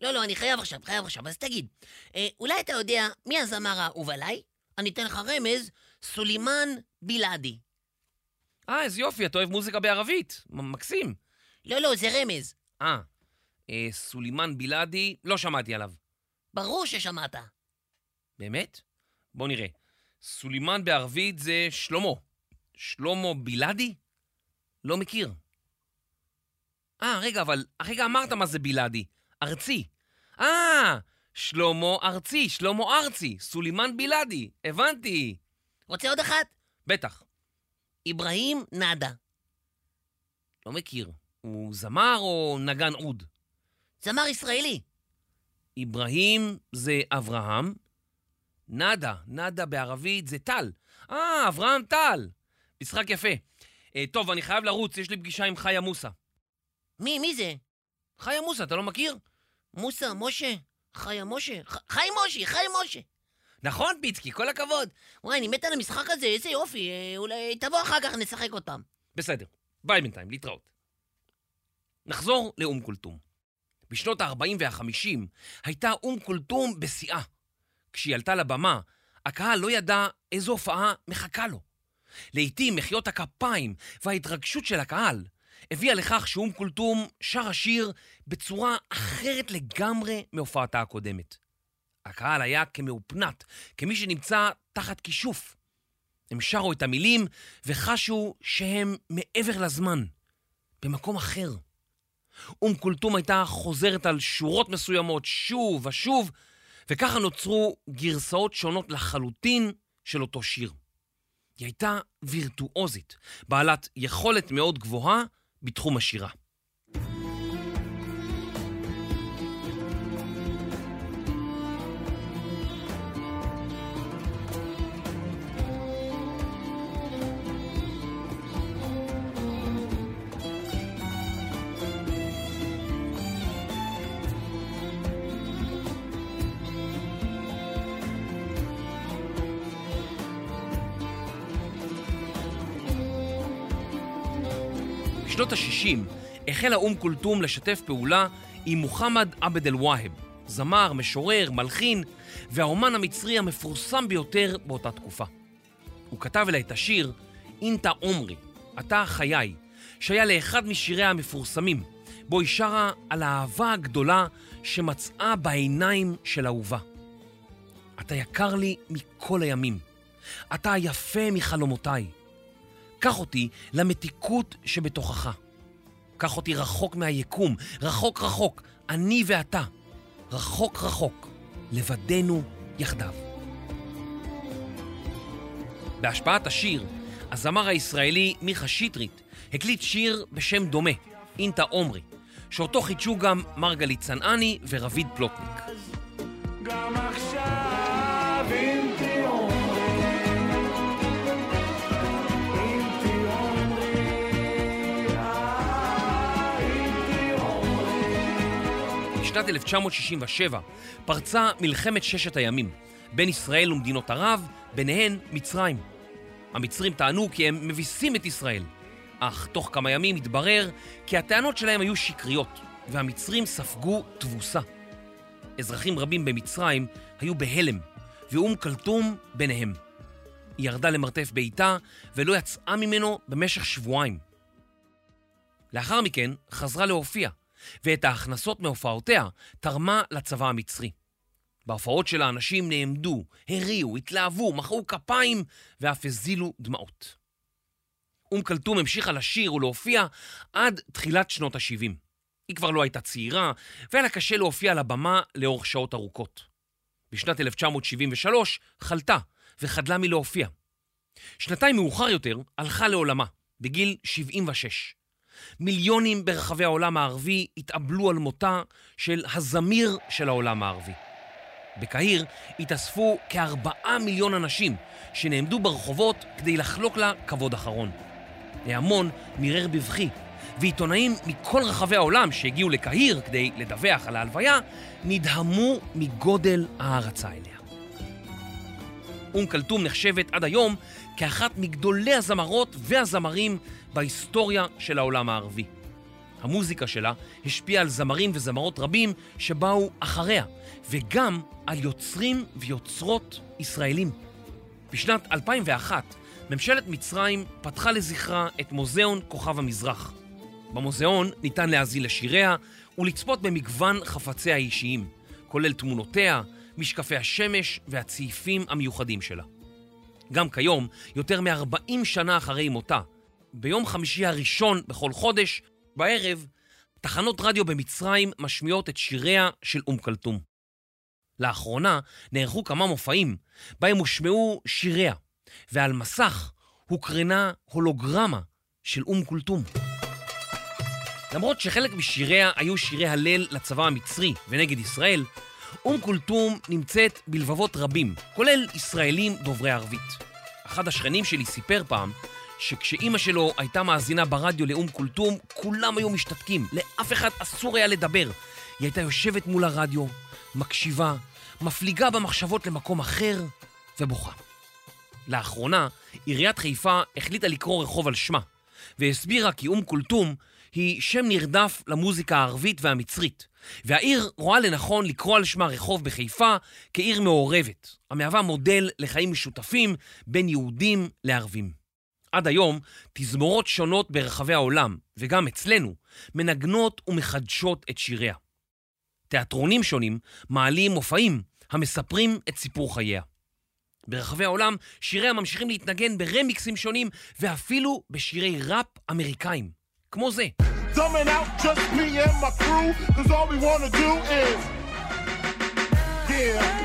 לא, 0.00 0.10
לא, 0.10 0.24
אני 0.24 0.36
חייב 0.36 0.60
עכשיו, 0.60 0.80
חייב 0.84 1.04
עכשיו. 1.04 1.28
אז 1.28 1.38
תגיד, 1.38 1.66
אה, 2.16 2.28
אולי 2.40 2.60
אתה 2.60 2.72
יודע 2.72 3.06
מי 3.26 3.38
הזמר 3.38 3.78
האהוב 3.78 4.10
עליי? 4.10 4.42
אני 4.78 4.90
אתן 4.90 5.04
לך 5.04 5.16
רמז, 5.16 5.70
סולימאן 6.02 6.68
بلادي. 7.02 7.58
אה, 8.68 8.82
איזה 8.82 9.00
יופי, 9.00 9.26
אתה 9.26 9.38
אוהב 9.38 9.50
מוזיקה 9.50 9.80
בערבית. 9.80 10.44
מקסים. 10.50 11.14
לא, 11.64 11.78
לא, 11.78 11.96
זה 11.96 12.08
רמז. 12.22 12.54
אה, 12.82 12.98
אה, 13.70 13.88
סולימאן 13.90 14.58
بلادي, 14.58 15.16
לא 15.24 15.38
שמעתי 15.38 15.74
עליו. 15.74 15.92
ברור 16.54 16.86
ששמעת. 16.86 17.34
באמת? 18.38 18.80
בוא 19.34 19.48
נראה. 19.48 19.66
סולימאן 20.22 20.84
בערבית 20.84 21.38
זה 21.38 21.68
שלמה. 21.70 22.08
שלמה 22.76 23.34
بلادي? 23.34 23.94
לא 24.84 24.96
מכיר. 24.96 25.32
אה, 27.02 27.18
רגע, 27.22 27.42
אבל 27.42 27.64
הרגע 27.80 28.04
אמרת 28.04 28.32
מה 28.32 28.46
זה 28.46 28.58
بلادي. 28.58 29.04
ארצי. 29.42 29.84
אה, 30.40 30.98
שלמה 31.34 31.96
ארצי, 32.02 32.48
שלמה 32.48 32.84
ארצי, 32.84 33.36
סולימאן 33.40 33.96
בילאדי. 33.96 34.50
הבנתי. 34.64 35.36
רוצה 35.88 36.08
עוד 36.08 36.20
אחת? 36.20 36.46
בטח. 36.86 37.22
אברהים 38.10 38.64
נאדה. 38.72 39.10
לא 40.66 40.72
מכיר. 40.72 41.12
הוא 41.40 41.74
זמר 41.74 42.16
או 42.18 42.58
נגן 42.60 42.92
עוד? 42.92 43.22
זמר 44.02 44.26
ישראלי. 44.26 44.80
אברהים 45.82 46.58
זה 46.72 47.00
אברהם. 47.10 47.74
נדה, 48.68 49.14
נדה 49.26 49.66
בערבית 49.66 50.28
זה 50.28 50.38
טל. 50.38 50.72
אה, 51.10 51.48
אברהם 51.48 51.82
טל. 51.84 52.28
משחק 52.82 53.10
יפה. 53.10 53.28
אה, 53.96 54.04
טוב, 54.12 54.30
אני 54.30 54.42
חייב 54.42 54.64
לרוץ, 54.64 54.96
יש 54.96 55.10
לי 55.10 55.16
פגישה 55.16 55.44
עם 55.44 55.56
חיה 55.56 55.80
מוסא. 55.80 56.08
מי, 57.00 57.18
מי 57.18 57.34
זה? 57.34 57.54
חיה 58.18 58.40
מוסא, 58.40 58.62
אתה 58.62 58.76
לא 58.76 58.82
מכיר? 58.82 59.18
מוסא, 59.74 60.12
משה? 60.14 60.54
חיה 60.96 61.24
משה? 61.24 61.60
חי 61.88 62.08
משה, 62.26 62.46
חי 62.46 62.64
משה. 62.84 63.00
נכון, 63.62 63.94
פיצקי, 64.02 64.32
כל 64.32 64.48
הכבוד. 64.48 64.88
וואי, 65.24 65.38
אני 65.38 65.48
מת 65.48 65.64
על 65.64 65.72
המשחק 65.72 66.10
הזה, 66.10 66.26
איזה 66.26 66.48
יופי. 66.48 66.90
אה, 66.90 67.14
אולי 67.16 67.56
תבוא 67.56 67.82
אחר 67.82 68.00
כך, 68.02 68.14
נשחק 68.14 68.48
עוד 68.50 68.62
פעם. 68.62 68.82
בסדר, 69.14 69.44
ביי 69.84 70.00
בינתיים, 70.00 70.30
להתראות. 70.30 70.68
נחזור 72.06 72.52
לאום 72.58 72.80
כולתום. 72.80 73.18
בשנות 73.90 74.20
ה-40 74.20 74.56
וה-50 74.60 75.18
הייתה 75.64 75.92
אום 76.02 76.20
כולתום 76.20 76.80
בשיאה. 76.80 77.22
כשהיא 77.92 78.14
עלתה 78.14 78.34
לבמה, 78.34 78.80
הקהל 79.26 79.58
לא 79.58 79.70
ידע 79.70 80.06
איזו 80.32 80.52
הופעה 80.52 80.92
מחכה 81.08 81.46
לו. 81.46 81.60
לעתים 82.34 82.76
מחיאות 82.76 83.08
הכפיים 83.08 83.74
וההתרגשות 84.04 84.64
של 84.64 84.80
הקהל 84.80 85.24
הביאה 85.74 85.94
לכך 85.94 86.28
שאום 86.28 86.52
כולתום 86.52 87.08
שרה 87.20 87.52
שיר 87.52 87.92
בצורה 88.26 88.76
אחרת 88.90 89.50
לגמרי 89.50 90.24
מהופעתה 90.32 90.80
הקודמת. 90.80 91.36
הקהל 92.06 92.42
היה 92.42 92.64
כמאופנת, 92.64 93.44
כמי 93.76 93.96
שנמצא 93.96 94.50
תחת 94.72 95.00
כישוף. 95.00 95.56
הם 96.30 96.40
שרו 96.40 96.72
את 96.72 96.82
המילים 96.82 97.26
וחשו 97.66 98.34
שהם 98.40 98.96
מעבר 99.10 99.62
לזמן, 99.62 100.04
במקום 100.82 101.16
אחר. 101.16 101.50
אום 102.62 102.74
כולתום 102.74 103.16
הייתה 103.16 103.44
חוזרת 103.46 104.06
על 104.06 104.20
שורות 104.20 104.68
מסוימות 104.68 105.24
שוב 105.24 105.86
ושוב, 105.86 106.30
וככה 106.90 107.18
נוצרו 107.18 107.76
גרסאות 107.90 108.54
שונות 108.54 108.90
לחלוטין 108.90 109.72
של 110.04 110.22
אותו 110.22 110.42
שיר. 110.42 110.72
היא 111.58 111.66
הייתה 111.66 111.98
וירטואוזית, 112.22 113.16
בעלת 113.48 113.88
יכולת 113.96 114.50
מאוד 114.50 114.78
גבוהה 114.78 115.24
בתחום 115.64 115.96
השירה. 115.96 116.28
בשנות 145.34 145.52
ה-60 145.52 145.98
החל 146.48 146.72
האום 146.72 146.94
כולתום 146.94 147.42
לשתף 147.42 147.80
פעולה 147.86 148.26
עם 148.66 148.78
מוחמד 148.78 149.28
עבד 149.40 149.66
אל-והאב, 149.66 150.12
זמר, 150.46 150.92
משורר, 150.92 151.50
מלחין 151.50 152.04
והאומן 152.50 152.94
המצרי 152.94 153.38
המפורסם 153.38 154.08
ביותר 154.08 154.56
באותה 154.66 154.90
תקופה. 154.90 155.24
הוא 156.10 156.20
כתב 156.20 156.46
אליה 156.48 156.60
את 156.60 156.72
השיר 156.72 157.12
"אינטה 157.62 157.90
עומרי", 158.00 158.36
אתה 158.78 159.04
חיי, 159.06 159.54
שהיה 160.00 160.24
לאחד 160.24 160.66
משיריה 160.66 161.10
המפורסמים, 161.10 161.82
בו 162.28 162.40
היא 162.40 162.48
שרה 162.48 162.92
על 163.10 163.22
האהבה 163.22 163.72
הגדולה 163.72 164.26
שמצאה 164.62 165.36
בעיניים 165.36 166.16
של 166.24 166.46
אהובה. 166.46 166.78
אתה 168.00 168.14
יקר 168.14 168.54
לי 168.54 168.76
מכל 168.90 169.42
הימים, 169.42 169.78
אתה 170.54 170.72
היפה 170.72 171.30
מחלומותיי. 171.30 172.06
קח 173.04 173.20
אותי 173.20 173.48
למתיקות 173.72 174.56
שבתוכך. 174.64 175.30
קח 176.16 176.36
אותי 176.36 176.54
רחוק 176.54 176.96
מהיקום, 176.96 177.56
רחוק 177.82 178.22
רחוק, 178.22 178.62
אני 178.88 179.22
ואתה. 179.26 179.62
רחוק 180.32 180.82
רחוק, 180.82 181.28
לבדנו 181.72 182.42
יחדיו. 182.78 183.14
בהשפעת 186.00 186.46
השיר, 186.46 186.86
הזמר 187.30 187.68
הישראלי 187.68 188.34
מיכה 188.42 188.68
שטרית 188.68 189.22
הקליט 189.54 189.82
שיר 189.82 190.24
בשם 190.32 190.66
דומה, 190.66 190.90
אינטה 191.38 191.62
עומרי, 191.62 192.00
שאותו 192.50 192.82
חידשו 192.82 193.16
גם 193.16 193.42
מרגלית 193.56 194.00
צנעני 194.00 194.58
ורביד 194.68 195.06
פלוטניק. 195.16 195.78
גם 196.62 196.96
עכשיו 196.96 197.73
בשנת 209.34 209.48
1967 209.48 210.60
פרצה 211.04 211.50
מלחמת 211.60 212.02
ששת 212.02 212.36
הימים 212.36 212.70
בין 213.12 213.28
ישראל 213.28 213.72
ומדינות 213.72 214.10
ערב, 214.10 214.48
ביניהן 214.74 215.18
מצרים. 215.32 215.80
המצרים 216.52 216.92
טענו 216.92 217.28
כי 217.32 217.48
הם 217.48 217.68
מביסים 217.68 218.16
את 218.16 218.26
ישראל, 218.26 218.62
אך 219.20 219.46
תוך 219.52 219.70
כמה 219.72 219.90
ימים 219.90 220.16
התברר 220.16 220.70
כי 221.06 221.16
הטענות 221.16 221.56
שלהם 221.56 221.80
היו 221.80 221.96
שקריות, 221.96 222.60
והמצרים 222.88 223.46
ספגו 223.46 224.04
תבוסה. 224.18 224.60
אזרחים 225.58 225.98
רבים 225.98 226.24
במצרים 226.24 226.86
היו 227.20 227.34
בהלם, 227.34 227.78
ואום 228.32 228.56
כלתום 228.56 229.16
ביניהם. 229.34 229.72
היא 230.58 230.66
ירדה 230.66 230.90
למרתף 230.90 231.32
ביתה 231.32 231.76
ולא 232.16 232.36
יצאה 232.36 232.76
ממנו 232.76 233.18
במשך 233.28 233.64
שבועיים. 233.64 234.18
לאחר 235.72 236.00
מכן 236.00 236.30
חזרה 236.50 236.86
להופיע, 236.86 237.30
ואת 237.84 238.04
ההכנסות 238.04 238.60
מהופעותיה 238.60 239.28
תרמה 239.60 240.02
לצבא 240.10 240.48
המצרי. 240.48 240.90
בהופעות 241.66 242.06
שלה 242.06 242.28
אנשים 242.28 242.68
נעמדו, 242.68 243.24
הריעו, 243.48 243.96
התלהבו, 243.96 244.52
מחאו 244.52 244.86
כפיים 244.86 245.44
ואף 245.80 246.04
הזילו 246.04 246.52
דמעות. 246.60 247.16
אום 248.32 248.42
כלתום 248.42 248.78
המשיכה 248.78 249.12
לשיר 249.12 249.54
ולהופיע 249.54 250.06
עד 250.52 250.80
תחילת 250.92 251.30
שנות 251.30 251.54
ה-70. 251.56 251.92
היא 252.48 252.56
כבר 252.56 252.70
לא 252.70 252.82
הייתה 252.82 253.00
צעירה, 253.00 253.52
והיה 253.92 254.02
לה 254.02 254.08
קשה 254.08 254.36
להופיע 254.36 254.72
על 254.72 254.78
הבמה 254.78 255.22
לאורך 255.34 255.66
שעות 255.66 255.94
ארוכות. 255.94 256.44
בשנת 257.12 257.40
1973 257.40 258.60
חלתה 258.80 259.18
וחדלה 259.62 259.98
מלהופיע. 259.98 260.48
שנתיים 261.38 261.76
מאוחר 261.76 262.08
יותר 262.08 262.36
הלכה 262.58 262.88
לעולמה, 262.88 263.24
בגיל 263.60 263.96
76. 264.04 264.94
מיליונים 265.60 266.24
ברחבי 266.24 266.64
העולם 266.64 266.96
הערבי 266.96 267.46
התאבלו 267.56 268.10
על 268.10 268.16
מותה 268.16 268.62
של 268.96 269.24
הזמיר 269.34 269.98
של 270.08 270.28
העולם 270.28 270.62
הערבי. 270.62 270.92
בקהיר 271.80 272.24
התאספו 272.60 273.18
כארבעה 273.28 273.98
מיליון 273.98 274.34
אנשים 274.34 274.76
שנעמדו 275.14 275.58
ברחובות 275.58 276.24
כדי 276.38 276.56
לחלוק 276.56 276.96
לה 276.96 277.12
כבוד 277.26 277.54
אחרון. 277.54 277.90
ההמון 278.66 279.10
מירר 279.38 279.68
בבכי, 279.68 280.08
ועיתונאים 280.58 281.14
מכל 281.26 281.62
רחבי 281.62 281.96
העולם 281.96 282.32
שהגיעו 282.32 282.70
לקהיר 282.70 283.20
כדי 283.26 283.50
לדווח 283.56 284.06
על 284.06 284.16
ההלוויה, 284.16 284.58
נדהמו 285.04 285.78
מגודל 285.94 286.66
ההערצה 286.78 287.28
אליה. 287.28 287.63
אום 289.34 289.46
כלתום 289.46 289.82
נחשבת 289.82 290.26
עד 290.32 290.44
היום 290.44 290.74
כאחת 291.16 291.50
מגדולי 291.56 292.14
הזמרות 292.14 292.76
והזמרים 292.78 293.58
בהיסטוריה 293.94 294.66
של 294.78 294.98
העולם 294.98 295.28
הערבי. 295.28 295.64
המוזיקה 296.42 296.86
שלה 296.86 297.12
השפיעה 297.46 297.82
על 297.82 297.88
זמרים 297.88 298.30
וזמרות 298.34 298.78
רבים 298.78 299.12
שבאו 299.38 299.90
אחריה, 300.00 300.44
וגם 300.90 301.40
על 301.66 301.78
יוצרים 301.78 302.44
ויוצרות 302.56 303.40
ישראלים. 303.58 304.10
בשנת 304.92 305.28
2001 305.32 306.04
ממשלת 306.50 306.88
מצרים 306.88 307.44
פתחה 307.60 307.92
לזכרה 307.92 308.48
את 308.60 308.72
מוזיאון 308.72 309.20
כוכב 309.28 309.58
המזרח. 309.58 310.12
במוזיאון 310.72 311.30
ניתן 311.42 311.70
להאזין 311.70 312.02
לשיריה 312.02 312.56
ולצפות 312.98 313.42
במגוון 313.42 314.04
חפציה 314.04 314.54
האישיים, 314.54 315.06
כולל 315.48 315.72
תמונותיה, 315.72 316.42
משקפי 316.76 317.16
השמש 317.16 317.80
והצעיפים 317.88 318.64
המיוחדים 318.68 319.22
שלה. 319.22 319.44
גם 320.32 320.50
כיום, 320.50 320.88
יותר 321.16 321.40
מ-40 321.40 322.04
שנה 322.04 322.36
אחרי 322.36 322.68
מותה, 322.68 323.00
ביום 323.52 323.86
חמישי 323.86 324.26
הראשון 324.26 324.82
בכל 324.88 325.12
חודש, 325.12 325.62
בערב, 325.96 326.46
תחנות 327.00 327.40
רדיו 327.40 327.64
במצרים 327.64 328.32
משמיעות 328.38 328.88
את 328.88 328.96
שיריה 328.96 329.50
של 329.62 329.80
אום 329.86 329.98
כלתום. 329.98 330.38
לאחרונה 331.40 332.00
נערכו 332.32 332.64
כמה 332.64 332.86
מופעים 332.86 333.36
בהם 333.80 333.96
הושמעו 333.96 334.60
שיריה, 334.66 335.14
ועל 335.72 335.92
מסך 335.92 336.52
הוקרנה 336.88 337.52
הולוגרמה 337.64 338.40
של 338.82 339.02
אום 339.02 339.24
כולתום. 339.24 339.62
למרות 341.34 341.60
שחלק 341.60 341.94
משיריה 341.94 342.50
היו 342.56 342.76
שירי 342.76 343.06
הלל 343.06 343.46
לצבא 343.50 343.86
המצרי 343.86 344.34
ונגד 344.48 344.78
ישראל, 344.78 345.24
אום 345.84 346.00
כולתום 346.00 346.58
נמצאת 346.68 347.20
בלבבות 347.26 347.76
רבים, 347.76 348.14
כולל 348.34 348.66
ישראלים 348.74 349.36
דוברי 349.36 349.70
ערבית. 349.70 350.00
אחד 350.66 350.88
השכנים 350.88 351.24
שלי 351.24 351.44
סיפר 351.44 351.82
פעם 351.88 352.12
שכשאימא 352.58 353.18
שלו 353.18 353.52
הייתה 353.58 353.82
מאזינה 353.82 354.24
ברדיו 354.24 354.66
לאום 354.66 354.88
כולתום, 354.88 355.38
כולם 355.54 355.98
היו 355.98 356.10
משתתקים, 356.10 356.66
לאף 356.72 357.12
אחד 357.12 357.30
אסור 357.38 357.76
היה 357.76 357.86
לדבר. 357.86 358.30
היא 358.78 358.86
הייתה 358.86 359.00
יושבת 359.00 359.46
מול 359.46 359.64
הרדיו, 359.64 360.06
מקשיבה, 360.54 361.14
מפליגה 361.60 362.10
במחשבות 362.10 362.66
למקום 362.66 363.00
אחר 363.00 363.44
ובוכה. 364.00 364.32
לאחרונה, 365.28 365.88
עיריית 366.26 366.58
חיפה 366.58 367.00
החליטה 367.16 367.48
לקרוא 367.48 367.82
רחוב 367.82 368.08
על 368.08 368.14
שמה, 368.14 368.40
והסבירה 368.98 369.52
כי 369.52 369.68
אום 369.68 369.82
כולתום 369.82 370.34
היא 370.72 371.00
שם 371.00 371.24
נרדף 371.28 371.82
למוזיקה 371.86 372.36
הערבית 372.36 372.78
והמצרית, 372.80 373.46
והעיר 373.84 374.30
רואה 374.36 374.60
לנכון 374.60 375.06
לקרוא 375.06 375.36
על 375.36 375.44
שמה 375.44 375.66
רחוב 375.66 376.04
בחיפה 376.04 376.56
כעיר 376.94 377.20
מעורבת, 377.20 377.96
המהווה 378.10 378.42
מודל 378.42 378.90
לחיים 378.98 379.30
משותפים 379.30 379.94
בין 380.26 380.48
יהודים 380.48 381.08
לערבים. 381.24 381.72
עד 382.32 382.46
היום, 382.46 382.80
תזמורות 383.12 383.66
שונות 383.66 384.10
ברחבי 384.10 384.54
העולם, 384.54 384.96
וגם 385.16 385.48
אצלנו, 385.48 385.94
מנגנות 386.34 387.00
ומחדשות 387.08 387.86
את 387.90 387.98
שיריה. 387.98 388.34
תיאטרונים 389.28 389.82
שונים 389.82 390.18
מעלים 390.50 390.92
מופעים 390.92 391.42
המספרים 391.70 392.38
את 392.48 392.58
סיפור 392.58 392.94
חייה. 392.94 393.22
ברחבי 394.08 394.44
העולם 394.44 394.76
שיריה 395.00 395.32
ממשיכים 395.32 395.68
להתנגן 395.68 396.18
ברמיקסים 396.18 396.76
שונים 396.76 397.08
ואפילו 397.40 398.02
בשירי 398.10 398.62
ראפ 398.62 398.86
אמריקאים, 399.10 399.70
כמו 400.10 400.30
זה. 400.30 400.46
Dumbing 400.94 401.28
out 401.36 401.48
just 401.64 401.84
me 401.98 402.06
and 402.24 402.36
my 402.44 402.50
crew, 402.60 402.88
cause 403.16 403.30
all 403.30 403.48
we 403.52 403.58
wanna 403.58 403.90
do 403.90 404.10
is. 404.42 404.60
Yeah. 406.30 406.84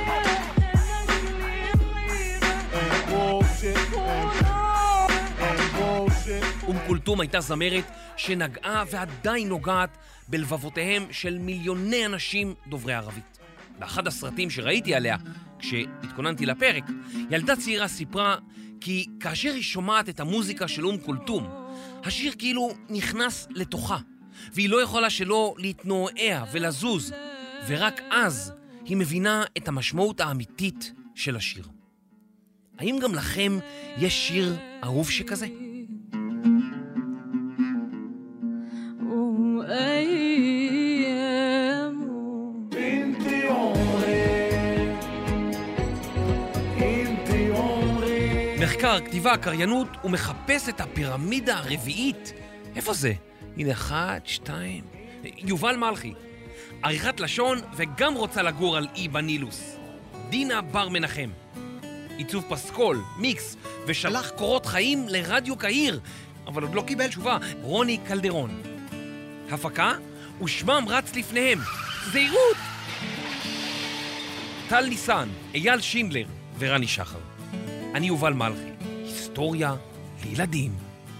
אום 6.67 6.77
כולתום 6.87 7.19
הייתה 7.19 7.41
זמרת 7.41 7.83
שנגעה 8.17 8.83
ועדיין 8.91 9.49
נוגעת 9.49 9.97
בלבבותיהם 10.27 11.05
של 11.11 11.37
מיליוני 11.37 12.05
אנשים 12.05 12.53
דוברי 12.67 12.93
ערבית. 12.93 13.39
באחד 13.79 14.07
הסרטים 14.07 14.49
שראיתי 14.49 14.95
עליה, 14.95 15.17
כשהתכוננתי 15.59 16.45
לפרק, 16.45 16.83
ילדה 17.29 17.55
צעירה 17.55 17.87
סיפרה 17.87 18.35
כי 18.81 19.05
כאשר 19.19 19.53
היא 19.53 19.63
שומעת 19.63 20.09
את 20.09 20.19
המוזיקה 20.19 20.67
של 20.67 20.85
אום 20.85 20.97
כולתום, 20.97 21.58
השיר 22.03 22.33
כאילו 22.37 22.71
נכנס 22.89 23.47
לתוכה, 23.49 23.97
והיא 24.53 24.69
לא 24.69 24.81
יכולה 24.81 25.09
שלא 25.09 25.53
להתנועע 25.57 26.43
ולזוז, 26.51 27.13
ורק 27.67 28.01
אז 28.11 28.53
היא 28.85 28.97
מבינה 28.97 29.43
את 29.57 29.67
המשמעות 29.67 30.21
האמיתית 30.21 30.93
של 31.15 31.35
השיר. 31.35 31.63
האם 32.79 32.99
גם 33.01 33.15
לכם 33.15 33.59
יש 33.97 34.27
שיר 34.27 34.55
אהוב 34.83 35.09
שכזה? 35.09 35.47
מחקר, 48.99 49.09
כתיבה, 49.09 49.37
קריינות, 49.37 49.87
הוא 50.01 50.11
מחפש 50.11 50.69
את 50.69 50.81
הפירמידה 50.81 51.57
הרביעית. 51.57 52.33
איפה 52.75 52.93
זה? 52.93 53.13
הנה, 53.57 53.71
אחת, 53.71 54.21
שתיים... 54.27 54.83
יובל 55.23 55.75
מלכי. 55.75 56.13
עריכת 56.83 57.19
לשון 57.19 57.59
וגם 57.75 58.15
רוצה 58.15 58.41
לגור 58.41 58.77
על 58.77 58.87
אי 58.95 59.07
בנילוס. 59.07 59.77
דינה 60.29 60.61
בר 60.61 60.89
מנחם. 60.89 61.29
עיצוב 62.17 62.45
פסקול, 62.49 63.01
מיקס, 63.17 63.57
ושלח 63.87 64.29
קורות 64.29 64.65
חיים 64.65 65.05
לרדיו 65.07 65.55
קהיר, 65.55 65.99
אבל 66.47 66.63
עוד 66.63 66.73
לא 66.73 66.81
קיבל 66.81 67.07
תשובה, 67.07 67.37
רוני 67.61 67.97
קלדרון. 67.97 68.61
הפקה, 69.51 69.93
ושמם 70.43 70.85
רץ 70.87 71.15
לפניהם. 71.15 71.59
זהירות! 72.11 72.57
טל 74.69 74.85
ניסן, 74.85 75.29
אייל 75.53 75.81
שינדלר 75.81 76.25
ורני 76.59 76.87
שחר. 76.87 77.19
אני 77.95 78.07
יובל 78.07 78.33
מלכי. 78.33 78.78
היסטוריה 79.39 79.75
לילדים 80.23 80.77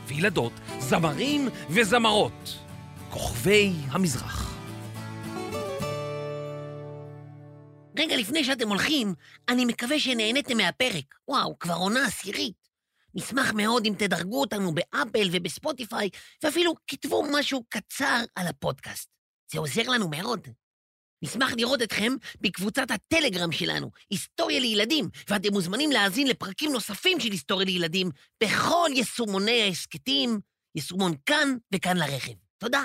וילדות, 0.07 0.51
זמרים 0.79 1.49
וזמרות. 1.69 2.57
כוכבי 3.09 3.73
המזרח. 3.89 4.53
רגע 7.97 8.17
לפני 8.17 8.43
שאתם 8.43 8.69
הולכים, 8.69 9.13
אני 9.49 9.65
מקווה 9.65 9.99
שנהניתם 9.99 10.57
מהפרק. 10.57 11.15
וואו, 11.27 11.59
כבר 11.59 11.73
עונה 11.73 12.05
עשירית. 12.05 12.69
נשמח 13.15 13.53
מאוד 13.53 13.85
אם 13.85 13.93
תדרגו 13.97 14.41
אותנו 14.41 14.73
באפל 14.73 15.29
ובספוטיפיי, 15.31 16.09
ואפילו 16.43 16.73
כתבו 16.87 17.23
משהו 17.31 17.63
קצר 17.69 18.23
על 18.35 18.47
הפודקאסט. 18.47 19.09
זה 19.51 19.59
עוזר 19.59 19.83
לנו 19.87 20.09
מאוד. 20.09 20.47
נשמח 21.21 21.53
לראות 21.57 21.81
אתכם 21.81 22.13
בקבוצת 22.41 22.91
הטלגרם 22.91 23.51
שלנו, 23.51 23.91
היסטוריה 24.09 24.59
לילדים, 24.59 25.09
ואתם 25.29 25.53
מוזמנים 25.53 25.91
להאזין 25.91 26.27
לפרקים 26.27 26.71
נוספים 26.71 27.19
של 27.19 27.31
היסטוריה 27.31 27.65
לילדים 27.65 28.09
בכל 28.43 28.89
יישומוני 28.95 29.61
ההסכתים, 29.61 30.39
יישומון 30.75 31.13
כאן 31.25 31.55
וכאן 31.75 31.97
לרכב. 31.97 32.33
תודה. 32.57 32.83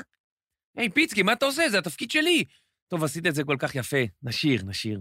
היי, 0.77 0.90
פיצקי, 0.90 1.23
מה 1.23 1.33
אתה 1.33 1.47
עושה? 1.47 1.68
זה 1.68 1.79
התפקיד 1.79 2.11
שלי. 2.11 2.44
טוב, 2.88 3.05
עשית 3.05 3.27
את 3.27 3.35
זה 3.35 3.44
כל 3.44 3.57
כך 3.59 3.75
יפה. 3.75 3.97
נשיר, 4.23 4.62
נשיר. 4.64 5.01